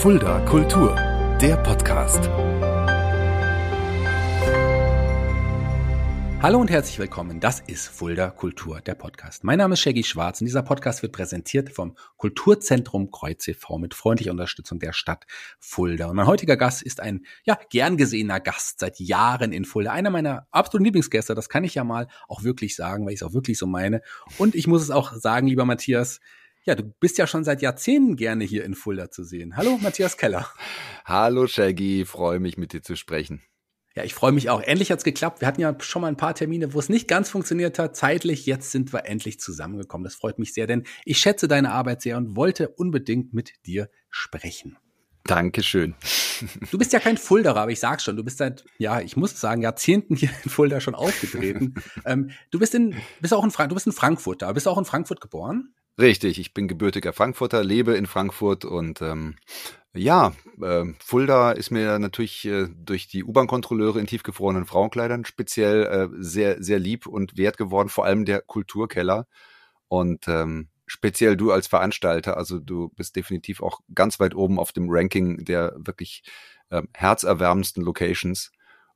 Fulda 0.00 0.40
Kultur, 0.46 0.96
der 1.42 1.58
Podcast. 1.58 2.26
Hallo 6.40 6.58
und 6.58 6.70
herzlich 6.70 6.98
willkommen. 6.98 7.38
Das 7.38 7.60
ist 7.60 7.86
Fulda 7.86 8.30
Kultur, 8.30 8.80
der 8.80 8.94
Podcast. 8.94 9.44
Mein 9.44 9.58
Name 9.58 9.74
ist 9.74 9.80
Shaggy 9.80 10.02
Schwarz 10.02 10.40
und 10.40 10.46
dieser 10.46 10.62
Podcast 10.62 11.02
wird 11.02 11.12
präsentiert 11.12 11.68
vom 11.68 11.96
Kulturzentrum 12.16 13.10
Kreuz 13.10 13.46
e.V. 13.46 13.76
mit 13.76 13.92
freundlicher 13.92 14.30
Unterstützung 14.30 14.78
der 14.78 14.94
Stadt 14.94 15.26
Fulda. 15.58 16.06
Und 16.06 16.16
mein 16.16 16.26
heutiger 16.26 16.56
Gast 16.56 16.80
ist 16.80 17.00
ein, 17.00 17.26
ja, 17.44 17.58
gern 17.68 17.98
gesehener 17.98 18.40
Gast 18.40 18.80
seit 18.80 19.00
Jahren 19.00 19.52
in 19.52 19.66
Fulda. 19.66 19.92
Einer 19.92 20.08
meiner 20.08 20.46
absoluten 20.50 20.86
Lieblingsgäste, 20.86 21.34
das 21.34 21.50
kann 21.50 21.62
ich 21.62 21.74
ja 21.74 21.84
mal 21.84 22.08
auch 22.26 22.42
wirklich 22.42 22.74
sagen, 22.74 23.04
weil 23.04 23.12
ich 23.12 23.20
es 23.20 23.22
auch 23.22 23.34
wirklich 23.34 23.58
so 23.58 23.66
meine. 23.66 24.00
Und 24.38 24.54
ich 24.54 24.66
muss 24.66 24.80
es 24.80 24.90
auch 24.90 25.12
sagen, 25.12 25.46
lieber 25.46 25.66
Matthias, 25.66 26.20
ja, 26.64 26.74
du 26.74 26.84
bist 27.00 27.18
ja 27.18 27.26
schon 27.26 27.44
seit 27.44 27.62
Jahrzehnten 27.62 28.16
gerne 28.16 28.44
hier 28.44 28.64
in 28.64 28.74
Fulda 28.74 29.10
zu 29.10 29.24
sehen. 29.24 29.56
Hallo, 29.56 29.78
Matthias 29.78 30.16
Keller. 30.16 30.48
Hallo, 31.04 31.46
Shaggy. 31.46 32.04
Freue 32.04 32.40
mich, 32.40 32.58
mit 32.58 32.72
dir 32.72 32.82
zu 32.82 32.96
sprechen. 32.96 33.42
Ja, 33.96 34.04
ich 34.04 34.14
freue 34.14 34.30
mich 34.30 34.50
auch. 34.50 34.60
Endlich 34.60 34.92
hat's 34.92 35.02
geklappt. 35.02 35.40
Wir 35.40 35.48
hatten 35.48 35.60
ja 35.60 35.74
schon 35.80 36.02
mal 36.02 36.08
ein 36.08 36.16
paar 36.16 36.34
Termine, 36.34 36.74
wo 36.74 36.78
es 36.78 36.88
nicht 36.88 37.08
ganz 37.08 37.28
funktioniert 37.28 37.78
hat. 37.78 37.96
Zeitlich, 37.96 38.46
jetzt 38.46 38.70
sind 38.70 38.92
wir 38.92 39.06
endlich 39.06 39.40
zusammengekommen. 39.40 40.04
Das 40.04 40.14
freut 40.14 40.38
mich 40.38 40.52
sehr, 40.52 40.66
denn 40.66 40.84
ich 41.04 41.18
schätze 41.18 41.48
deine 41.48 41.72
Arbeit 41.72 42.02
sehr 42.02 42.16
und 42.16 42.36
wollte 42.36 42.68
unbedingt 42.68 43.34
mit 43.34 43.66
dir 43.66 43.90
sprechen. 44.08 44.78
Dankeschön. 45.24 45.94
Du 46.70 46.78
bist 46.78 46.94
ja 46.94 47.00
kein 47.00 47.18
Fulderer, 47.18 47.60
aber 47.60 47.70
ich 47.70 47.80
sag's 47.80 48.02
schon, 48.02 48.16
du 48.16 48.24
bist 48.24 48.38
seit, 48.38 48.64
ja, 48.78 49.02
ich 49.02 49.14
muss 49.14 49.38
sagen, 49.38 49.60
Jahrzehnten 49.60 50.16
hier 50.16 50.30
in 50.42 50.48
Fulda 50.48 50.80
schon 50.80 50.94
aufgetreten. 50.94 51.74
ähm, 52.06 52.30
du 52.50 52.58
bist 52.58 52.74
in, 52.74 52.96
bist 53.20 53.34
auch 53.34 53.44
in 53.44 53.50
Frank, 53.50 53.68
du 53.68 53.74
bist 53.74 53.86
in 53.86 53.92
Frankfurt 53.92 54.40
da. 54.40 54.50
Bist 54.50 54.66
auch 54.66 54.78
in 54.78 54.86
Frankfurt 54.86 55.20
geboren? 55.20 55.74
Richtig, 56.00 56.38
ich 56.38 56.54
bin 56.54 56.66
gebürtiger 56.66 57.12
Frankfurter, 57.12 57.62
lebe 57.62 57.94
in 57.94 58.06
Frankfurt 58.06 58.64
und 58.64 59.02
ähm, 59.02 59.36
ja, 59.92 60.32
äh, 60.62 60.84
Fulda 60.98 61.52
ist 61.52 61.70
mir 61.70 61.98
natürlich 61.98 62.46
äh, 62.46 62.68
durch 62.74 63.08
die 63.08 63.22
U-Bahn-Kontrolleure 63.22 64.00
in 64.00 64.06
tiefgefrorenen 64.06 64.64
Frauenkleidern 64.64 65.26
speziell 65.26 65.84
äh, 65.84 66.08
sehr, 66.18 66.62
sehr 66.62 66.78
lieb 66.78 67.06
und 67.06 67.36
wert 67.36 67.58
geworden, 67.58 67.90
vor 67.90 68.06
allem 68.06 68.24
der 68.24 68.40
Kulturkeller. 68.40 69.26
Und 69.88 70.26
ähm, 70.28 70.68
speziell 70.86 71.36
du 71.36 71.52
als 71.52 71.66
Veranstalter, 71.66 72.36
also 72.38 72.60
du 72.60 72.88
bist 72.90 73.16
definitiv 73.16 73.62
auch 73.62 73.80
ganz 73.94 74.20
weit 74.20 74.34
oben 74.34 74.58
auf 74.58 74.72
dem 74.72 74.86
Ranking 74.88 75.44
der 75.44 75.74
wirklich 75.76 76.22
äh, 76.70 76.82
herzerwärmendsten 76.94 77.82
Locations. 77.82 78.52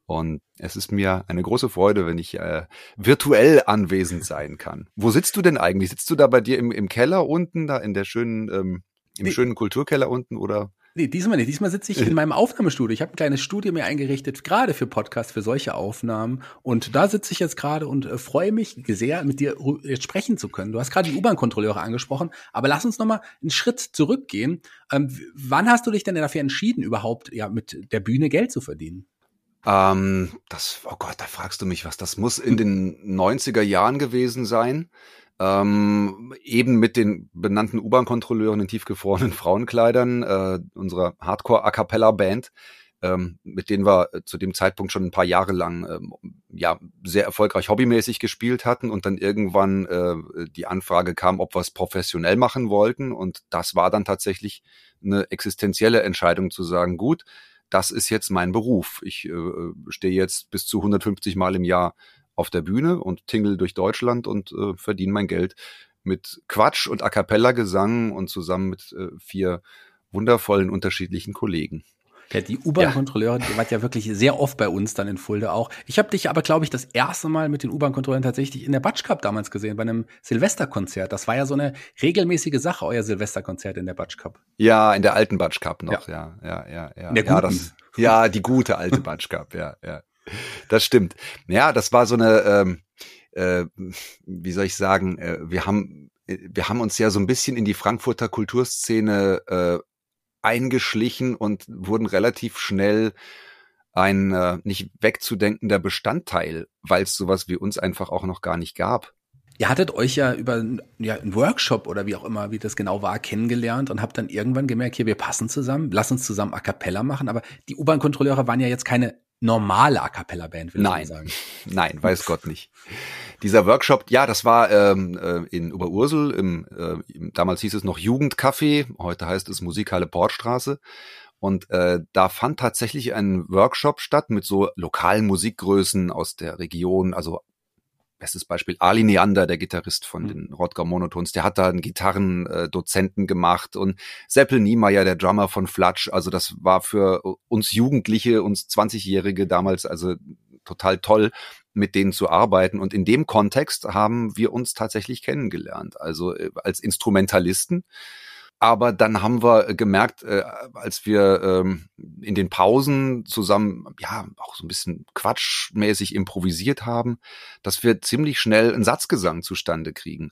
Und 0.07 0.43
es 0.59 0.77
ist 0.77 0.93
mir 0.93 1.25
eine 1.29 1.43
große 1.43 1.69
Freude, 1.69 2.07
wenn 2.07 2.19
ich 2.19 2.39
äh, 2.39 2.67
virtuell 2.97 3.63
anwesend 3.67 4.25
sein 4.25 4.59
kann. 4.59 4.89
Wo 4.97 5.11
sitzt 5.11 5.37
du 5.37 5.43
denn 5.43 5.57
eigentlich? 5.57 5.91
Sitzt 5.91 6.11
du 6.11 6.15
da 6.15 6.27
bei 6.27 6.41
dir 6.41 6.59
im, 6.59 6.71
im 6.71 6.89
Keller 6.89 7.27
unten, 7.27 7.67
da 7.67 7.79
in 7.79 7.95
der 7.95 8.05
schönen, 8.05 8.49
ähm, 8.51 8.83
im 9.19 9.25
nee. 9.25 9.31
schönen 9.31 9.55
Kulturkeller 9.55 10.11
unten 10.11 10.37
oder? 10.37 10.73
Nee, 10.97 11.09
diesmal 11.09 11.39
nicht. 11.39 11.49
Diesmal 11.49 11.71
sitze 11.71 11.91
ich 11.91 12.01
in 12.03 12.15
meinem 12.15 12.31
Aufnahmestudio. 12.31 12.93
Ich 12.93 13.01
habe 13.01 13.13
ein 13.13 13.17
kleines 13.17 13.41
Studio 13.41 13.73
mir 13.73 13.85
eingerichtet, 13.85 14.45
gerade 14.45 14.75
für 14.75 14.87
Podcasts, 14.87 15.33
für 15.33 15.43
solche 15.43 15.75
Aufnahmen. 15.75 16.43
Und 16.63 16.95
da 16.95 17.09
sitze 17.09 17.33
ich 17.33 17.41
jetzt 17.41 17.57
gerade 17.57 17.89
und 17.89 18.07
äh, 18.07 18.19
freue 18.19 18.53
mich 18.53 18.77
sehr, 18.87 19.25
mit 19.25 19.41
dir 19.41 19.57
jetzt 19.83 20.05
sprechen 20.05 20.37
zu 20.37 20.49
können. 20.49 20.71
Du 20.71 20.79
hast 20.79 20.91
gerade 20.91 21.11
die 21.11 21.17
U-Bahn-Kontrolleure 21.17 21.81
angesprochen, 21.81 22.31
aber 22.53 22.69
lass 22.69 22.85
uns 22.85 22.99
nochmal 22.99 23.23
einen 23.41 23.51
Schritt 23.51 23.81
zurückgehen. 23.81 24.61
Ähm, 24.93 25.09
wann 25.35 25.69
hast 25.69 25.87
du 25.87 25.91
dich 25.91 26.05
denn 26.05 26.15
dafür 26.15 26.43
entschieden, 26.43 26.85
überhaupt 26.85 27.33
ja 27.33 27.49
mit 27.49 27.91
der 27.91 28.01
Bühne 28.01 28.29
Geld 28.29 28.53
zu 28.53 28.61
verdienen? 28.61 29.07
Ähm, 29.67 30.33
das, 30.49 30.81
oh 30.85 30.97
Gott, 30.99 31.15
da 31.19 31.25
fragst 31.25 31.63
du 31.63 31.67
mich 31.67 31.85
was. 31.85 31.97
Das 31.97 32.17
muss 32.17 32.39
in 32.39 32.57
den 32.57 33.19
90er 33.19 33.63
Jahren 33.63 33.99
gewesen 33.99 34.45
sein. 34.45 34.91
Ähm, 35.41 36.33
eben 36.45 36.77
mit 36.77 36.97
den 36.97 37.29
benannten 37.33 37.81
U-Bahn-Kontrolleuren 37.81 38.61
in 38.61 38.69
tiefgefrorenen 38.69 39.33
Frauenkleidern, 39.33 40.23
äh, 40.23 40.59
unserer 40.75 41.15
Hardcore-A-Cappella-Band, 41.21 42.53
ähm, 43.03 43.39
mit 43.43 43.69
denen 43.69 43.85
wir 43.85 44.11
zu 44.27 44.39
dem 44.39 44.55
Zeitpunkt 44.55 44.93
schon 44.93 45.05
ein 45.05 45.11
paar 45.11 45.25
Jahre 45.25 45.53
lang 45.53 45.87
ähm, 45.91 46.15
ja 46.49 46.79
sehr 47.05 47.25
erfolgreich 47.25 47.69
hobbymäßig 47.69 48.21
gespielt 48.21 48.65
hatten 48.65 48.91
und 48.91 49.07
dann 49.07 49.19
irgendwann 49.19 49.87
äh, 49.87 50.15
die 50.51 50.67
Anfrage 50.67 51.15
kam, 51.15 51.41
ob 51.41 51.55
wir 51.57 51.61
es 51.61 51.73
professionell 51.73 52.37
machen 52.37 52.71
wollten. 52.71 53.11
Und 53.11 53.41
das 53.51 53.75
war 53.75 53.91
dann 53.91 54.05
tatsächlich 54.05 54.63
eine 55.03 55.31
existenzielle 55.31 56.03
Entscheidung 56.03 56.53
zu 56.53 56.63
sagen, 56.63 56.97
gut, 56.97 57.25
das 57.75 57.91
ist 57.91 58.09
jetzt 58.09 58.31
mein 58.31 58.53
Beruf. 58.53 59.01
Ich 59.03 59.25
äh, 59.25 59.33
stehe 59.89 60.15
jetzt 60.15 60.49
bis 60.53 60.65
zu 60.65 60.79
150 60.79 61.35
Mal 61.35 61.57
im 61.57 61.65
Jahr 61.65 61.97
auf 62.37 62.49
der 62.49 62.63
Bühne 62.63 63.01
und 63.01 63.27
tingle 63.27 63.57
durch 63.57 63.75
Deutschland 63.75 64.29
und 64.29 64.53
äh, 64.53 64.77
verdiene 64.77 65.13
mein 65.13 65.27
Geld 65.27 65.57
mit 66.05 66.41
Quatsch 66.47 66.87
und 66.87 67.03
A 67.03 67.11
cappella 67.11 67.51
Gesang 67.51 68.13
und 68.13 68.31
zusammen 68.31 68.71
mit 68.71 68.95
äh, 68.97 69.09
vier 69.19 69.61
wundervollen 70.13 70.71
unterschiedlichen 70.71 71.35
Kollegen. 71.35 71.83
Ja, 72.35 72.41
die 72.41 72.59
U-Bahn-Kontrolleure, 72.59 73.39
ja. 73.39 73.47
die 73.47 73.57
war 73.57 73.65
ja 73.71 73.81
wirklich 73.81 74.11
sehr 74.13 74.41
oft 74.41 74.57
bei 74.57 74.69
uns 74.69 74.95
dann 74.95 75.07
in 75.07 75.19
Fulda 75.19 75.53
auch. 75.53 75.71
Ich 75.87 76.01
habe 76.01 76.11
dich 76.11 76.29
aber, 76.29 76.43
glaube 76.43 76.65
ich, 76.65 76.71
das 76.71 76.85
erste 76.87 77.29
Mal 77.29 77.49
mit 77.49 77.63
den 77.63 77.71
U-Bahn-Kontrolleuren 77.71 78.25
tatsächlich 78.25 78.65
in 78.65 78.73
der 78.73 78.81
Batsch 78.81 79.05
Cup 79.05 79.23
damals 79.23 79.53
gesehen, 79.53 79.77
bei 79.77 79.83
einem 79.83 80.07
Silvesterkonzert. 80.21 81.13
Das 81.13 81.29
war 81.29 81.37
ja 81.37 81.47
so 81.47 81.55
eine 81.55 81.75
regelmäßige 82.03 82.61
Sache, 82.61 82.87
euer 82.87 83.05
Silvesterkonzert 83.05 83.77
in 83.77 83.87
der 83.87 83.95
Batsch 83.95 84.19
Cup. 84.19 84.41
Ja, 84.57 84.93
in 84.95 85.03
der 85.03 85.15
alten 85.15 85.39
Batsch 85.39 85.61
Cup 85.61 85.85
noch, 85.85 86.09
ja, 86.09 86.37
ja, 86.43 86.67
ja, 86.69 86.91
ja. 86.97 87.09
In 87.11 87.15
der 87.15 87.25
ja, 87.25 87.41
das, 87.41 87.75
ja, 87.97 88.29
die 88.29 88.43
gute 88.43 88.79
alte 88.79 89.01
Batsch 89.01 89.29
Cup, 89.29 89.55
ja, 89.55 89.77
ja. 89.85 90.03
Das 90.69 90.85
stimmt. 90.85 91.15
Ja, 91.47 91.73
das 91.73 91.93
war 91.93 92.07
so 92.07 92.17
eine, 92.17 92.41
ähm, 92.41 92.81
äh, 93.33 93.67
wie 94.27 94.53
soll 94.53 94.65
ich 94.65 94.75
sagen, 94.75 95.19
äh, 95.19 95.39
wir 95.41 95.67
haben 95.67 96.11
wir 96.27 96.69
haben 96.69 96.81
uns 96.81 96.97
ja 96.99 97.11
so 97.11 97.21
ein 97.21 97.27
bisschen 97.27 97.57
in 97.57 97.67
die 97.67 97.75
Frankfurter 97.75 98.29
Kulturszene 98.29 99.43
äh, 99.47 99.79
eingeschlichen 100.45 101.35
und 101.35 101.65
wurden 101.69 102.07
relativ 102.07 102.59
schnell 102.59 103.13
ein 103.93 104.33
äh, 104.33 104.59
nicht 104.65 104.91
wegzudenkender 105.01 105.79
Bestandteil, 105.79 106.67
weil 106.83 107.05
es 107.05 107.15
sowas 107.15 107.49
wie 107.49 107.57
uns 107.57 107.79
einfach 107.79 108.11
auch 108.11 108.25
noch 108.25 108.41
gar 108.41 108.57
nicht 108.57 108.77
gab. 108.77 109.13
Ihr 109.57 109.69
hattet 109.69 109.93
euch 109.93 110.17
ja 110.17 110.35
über 110.35 110.65
ja, 110.99 111.15
einen 111.15 111.35
Workshop 111.37 111.87
oder 111.87 112.07
wie 112.07 112.17
auch 112.17 112.25
immer, 112.25 112.51
wie 112.51 112.59
das 112.59 112.75
genau 112.75 113.03
war, 113.03 113.21
kennengelernt 113.21 113.89
und 113.89 114.03
habt 114.03 114.19
dann 114.19 114.29
irgendwann 114.29 114.67
gemerkt, 114.67 114.97
hier, 114.97 115.07
wir 115.07 115.15
passen 115.15 115.49
zusammen, 115.49 115.93
lass 115.93 116.11
uns 116.11 116.27
zusammen 116.27 116.55
A 116.55 116.61
Cappella 116.61 117.05
machen. 117.05 117.29
Aber 117.29 117.43
die 117.69 117.77
U-Bahn-Kontrolleure 117.77 118.49
waren 118.49 118.59
ja 118.59 118.67
jetzt 118.67 118.85
keine 118.85 119.15
normale 119.45 120.03
A 120.03 120.09
Cappella-Band, 120.09 120.75
will 120.75 120.83
Nein. 120.83 121.03
ich 121.03 121.09
sagen. 121.09 121.31
Nein, 121.67 122.03
weiß 122.03 122.25
Gott 122.25 122.47
nicht. 122.47 122.71
Dieser 123.43 123.67
Workshop, 123.67 124.07
ja, 124.09 124.27
das 124.27 124.45
war 124.45 124.71
ähm, 124.71 125.19
äh, 125.19 125.45
in 125.55 125.73
Oberursel, 125.73 126.31
im, 126.31 126.67
äh, 126.77 127.31
damals 127.35 127.61
hieß 127.61 127.75
es 127.75 127.85
noch 127.85 127.99
Jugendcafé, 127.99 128.87
heute 128.99 129.27
heißt 129.27 129.49
es 129.51 129.61
Musikhalle 129.61 130.07
Portstraße. 130.07 130.81
Und 131.41 131.69
äh, 131.69 132.01
da 132.15 132.31
fand 132.31 132.59
tatsächlich 132.59 133.15
ein 133.15 133.45
Workshop 133.49 134.01
statt 134.01 134.31
mit 134.31 134.45
so 134.45 134.71
lokalen 134.77 135.27
Musikgrößen 135.27 136.11
aus 136.11 136.37
der 136.37 136.59
Region, 136.59 137.13
also 137.13 137.41
bestes 138.19 138.45
Beispiel 138.45 138.77
Ali 138.79 139.03
Neander, 139.03 139.47
der 139.47 139.59
Gitarrist 139.59 140.07
von 140.07 140.25
mhm. 140.25 140.29
den 140.29 140.53
Rodger 140.53 140.85
Monotons, 140.85 141.33
der 141.33 141.45
hat 141.45 141.59
da 141.59 141.69
einen 141.69 141.81
Gitarrendozenten 141.81 143.27
gemacht 143.27 143.77
und 143.77 144.01
Seppel 144.29 144.61
Niemeyer, 144.61 145.05
der 145.05 145.17
Drummer 145.17 145.49
von 145.49 145.67
Flatsch, 145.67 146.09
also 146.09 146.31
das 146.31 146.55
war 146.61 146.81
für 146.81 147.23
uns 147.49 147.73
Jugendliche, 147.73 148.43
uns 148.43 148.69
20-Jährige 148.69 149.47
damals 149.47 149.87
also 149.87 150.15
total 150.65 150.99
toll, 150.99 151.31
mit 151.75 151.95
denen 151.95 152.13
zu 152.13 152.31
arbeiten. 152.31 152.81
Und 152.81 152.95
in 152.95 153.05
dem 153.05 153.27
Kontext 153.27 153.85
haben 153.85 154.37
wir 154.37 154.53
uns 154.53 154.75
tatsächlich 154.75 155.23
kennengelernt, 155.23 156.01
also 156.01 156.35
äh, 156.35 156.51
als 156.55 156.81
Instrumentalisten 156.81 157.85
aber 158.65 158.93
dann 158.93 159.21
haben 159.21 159.43
wir 159.43 159.75
gemerkt, 159.75 160.23
äh, 160.23 160.43
als 160.73 161.05
wir 161.05 161.43
ähm, 161.43 161.91
in 162.23 162.35
den 162.35 162.49
Pausen 162.49 163.27
zusammen, 163.27 163.95
ja, 163.99 164.27
auch 164.39 164.55
so 164.55 164.65
ein 164.65 164.69
bisschen 164.69 165.05
quatschmäßig 165.13 166.15
improvisiert 166.15 166.87
haben, 166.87 167.19
dass 167.63 167.83
wir 167.83 168.01
ziemlich 168.01 168.39
schnell 168.39 168.73
einen 168.73 168.83
Satzgesang 168.83 169.43
zustande 169.43 169.93
kriegen. 169.93 170.31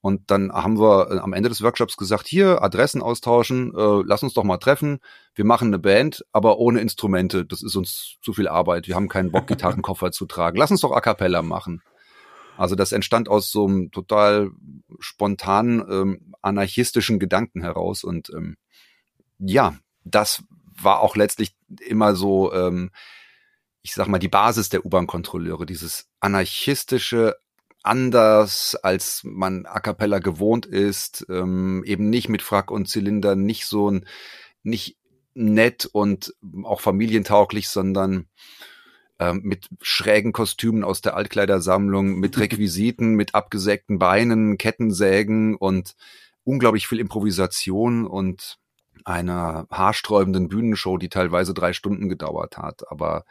Und 0.00 0.30
dann 0.30 0.52
haben 0.52 0.78
wir 0.78 1.10
äh, 1.10 1.18
am 1.18 1.34
Ende 1.34 1.50
des 1.50 1.60
Workshops 1.60 1.98
gesagt, 1.98 2.26
hier, 2.26 2.62
Adressen 2.62 3.02
austauschen, 3.02 3.74
äh, 3.76 4.02
lass 4.06 4.22
uns 4.22 4.32
doch 4.32 4.44
mal 4.44 4.56
treffen. 4.56 5.00
Wir 5.34 5.44
machen 5.44 5.68
eine 5.68 5.78
Band, 5.78 6.24
aber 6.32 6.58
ohne 6.58 6.80
Instrumente. 6.80 7.44
Das 7.44 7.62
ist 7.62 7.76
uns 7.76 8.16
zu 8.22 8.32
viel 8.32 8.48
Arbeit. 8.48 8.88
Wir 8.88 8.94
haben 8.94 9.08
keinen 9.08 9.32
Bock, 9.32 9.46
Gitarrenkoffer 9.48 10.12
zu 10.12 10.24
tragen. 10.24 10.56
Lass 10.56 10.70
uns 10.70 10.80
doch 10.80 10.92
A 10.92 11.02
Cappella 11.02 11.42
machen. 11.42 11.82
Also 12.56 12.74
das 12.74 12.92
entstand 12.92 13.28
aus 13.28 13.50
so 13.50 13.66
einem 13.66 13.90
total 13.90 14.50
spontanen, 14.98 15.84
ähm, 15.90 16.34
anarchistischen 16.42 17.18
Gedanken 17.18 17.62
heraus. 17.62 18.04
Und 18.04 18.30
ähm, 18.30 18.56
ja, 19.38 19.76
das 20.04 20.42
war 20.80 21.00
auch 21.00 21.16
letztlich 21.16 21.56
immer 21.80 22.14
so, 22.14 22.52
ähm, 22.52 22.90
ich 23.82 23.94
sag 23.94 24.08
mal, 24.08 24.18
die 24.18 24.28
Basis 24.28 24.68
der 24.68 24.84
U-Bahn-Kontrolleure, 24.84 25.66
dieses 25.66 26.08
anarchistische, 26.20 27.36
anders 27.82 28.74
als 28.74 29.22
man 29.24 29.64
a 29.66 29.80
cappella 29.80 30.18
gewohnt 30.18 30.66
ist, 30.66 31.24
ähm, 31.28 31.84
eben 31.84 32.10
nicht 32.10 32.28
mit 32.28 32.42
Frack 32.42 32.70
und 32.70 32.88
Zylinder, 32.88 33.36
nicht 33.36 33.66
so 33.66 33.90
ein, 33.90 34.06
nicht 34.62 34.98
nett 35.34 35.86
und 35.86 36.34
auch 36.64 36.80
familientauglich, 36.80 37.68
sondern 37.68 38.26
ähm, 39.18 39.40
mit 39.42 39.68
schrägen 39.80 40.32
Kostümen 40.32 40.84
aus 40.84 41.00
der 41.00 41.16
Altkleidersammlung, 41.16 42.18
mit 42.18 42.38
Requisiten, 42.38 43.14
mit 43.14 43.34
abgesägten 43.34 43.98
Beinen, 43.98 44.58
Kettensägen 44.58 45.56
und 45.56 45.94
unglaublich 46.44 46.86
viel 46.86 47.00
Improvisation 47.00 48.06
und 48.06 48.58
einer 49.04 49.66
haarsträubenden 49.70 50.48
Bühnenshow, 50.48 50.98
die 50.98 51.08
teilweise 51.08 51.54
drei 51.54 51.72
Stunden 51.72 52.08
gedauert 52.08 52.58
hat. 52.58 52.90
Aber 52.90 53.24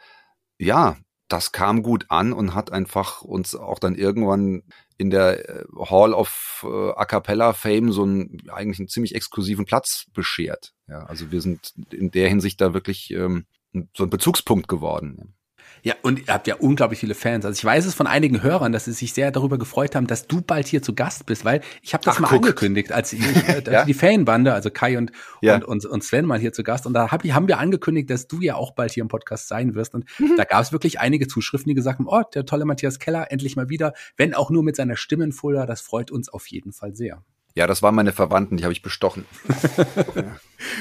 ja, 0.58 0.96
das 1.28 1.52
kam 1.52 1.82
gut 1.82 2.06
an 2.08 2.32
und 2.32 2.54
hat 2.54 2.72
einfach 2.72 3.22
uns 3.22 3.54
auch 3.54 3.78
dann 3.78 3.96
irgendwann 3.96 4.62
in 4.96 5.10
der 5.10 5.48
äh, 5.48 5.64
Hall 5.90 6.12
of 6.12 6.64
äh, 6.66 6.90
A 6.92 7.04
Cappella 7.04 7.52
Fame 7.52 7.92
so 7.92 8.04
einen 8.04 8.48
eigentlich 8.50 8.78
einen 8.78 8.88
ziemlich 8.88 9.14
exklusiven 9.14 9.66
Platz 9.66 10.06
beschert. 10.14 10.72
Ja, 10.88 11.00
also 11.00 11.30
wir 11.32 11.40
sind 11.40 11.74
in 11.90 12.10
der 12.10 12.28
Hinsicht 12.28 12.60
da 12.60 12.72
wirklich 12.74 13.10
ähm, 13.10 13.46
so 13.94 14.04
ein 14.04 14.10
Bezugspunkt 14.10 14.68
geworden. 14.68 15.34
Ja, 15.86 15.94
und 16.02 16.26
ihr 16.26 16.34
habt 16.34 16.48
ja 16.48 16.56
unglaublich 16.56 16.98
viele 16.98 17.14
Fans. 17.14 17.44
Also 17.44 17.56
ich 17.56 17.64
weiß 17.64 17.86
es 17.86 17.94
von 17.94 18.08
einigen 18.08 18.42
Hörern, 18.42 18.72
dass 18.72 18.86
sie 18.86 18.92
sich 18.92 19.12
sehr 19.12 19.30
darüber 19.30 19.56
gefreut 19.56 19.94
haben, 19.94 20.08
dass 20.08 20.26
du 20.26 20.40
bald 20.40 20.66
hier 20.66 20.82
zu 20.82 20.96
Gast 20.96 21.26
bist, 21.26 21.44
weil 21.44 21.60
ich 21.80 21.94
habe 21.94 22.02
das 22.02 22.16
Ach, 22.16 22.20
mal 22.22 22.26
guck. 22.26 22.42
angekündigt, 22.42 22.90
als 22.90 23.12
ich, 23.12 23.20
äh, 23.48 23.62
ja? 23.70 23.84
die 23.84 23.94
Fanbande, 23.94 24.52
also 24.52 24.68
Kai 24.68 24.98
und, 24.98 25.12
ja. 25.42 25.54
und, 25.54 25.64
und, 25.64 25.86
und 25.86 26.02
Sven 26.02 26.26
mal 26.26 26.40
hier 26.40 26.52
zu 26.52 26.64
Gast. 26.64 26.88
Und 26.88 26.94
da 26.94 27.12
hab, 27.12 27.22
haben 27.22 27.46
wir 27.46 27.60
angekündigt, 27.60 28.10
dass 28.10 28.26
du 28.26 28.40
ja 28.40 28.56
auch 28.56 28.72
bald 28.72 28.90
hier 28.90 29.02
im 29.02 29.08
Podcast 29.08 29.46
sein 29.46 29.76
wirst. 29.76 29.94
Und 29.94 30.06
mhm. 30.18 30.34
da 30.36 30.42
gab 30.42 30.60
es 30.60 30.72
wirklich 30.72 30.98
einige 30.98 31.28
Zuschriften, 31.28 31.68
die 31.68 31.76
gesagt 31.76 32.00
haben, 32.00 32.08
oh, 32.08 32.22
der 32.34 32.44
tolle 32.46 32.64
Matthias 32.64 32.98
Keller, 32.98 33.30
endlich 33.30 33.54
mal 33.54 33.68
wieder, 33.68 33.92
wenn 34.16 34.34
auch 34.34 34.50
nur 34.50 34.64
mit 34.64 34.74
seiner 34.74 34.96
Stimmenfuller, 34.96 35.66
das 35.66 35.82
freut 35.82 36.10
uns 36.10 36.28
auf 36.28 36.48
jeden 36.48 36.72
Fall 36.72 36.96
sehr. 36.96 37.22
Ja, 37.56 37.66
das 37.66 37.82
waren 37.82 37.94
meine 37.94 38.12
Verwandten, 38.12 38.58
die 38.58 38.64
habe 38.64 38.72
ich 38.72 38.82
bestochen. 38.82 39.24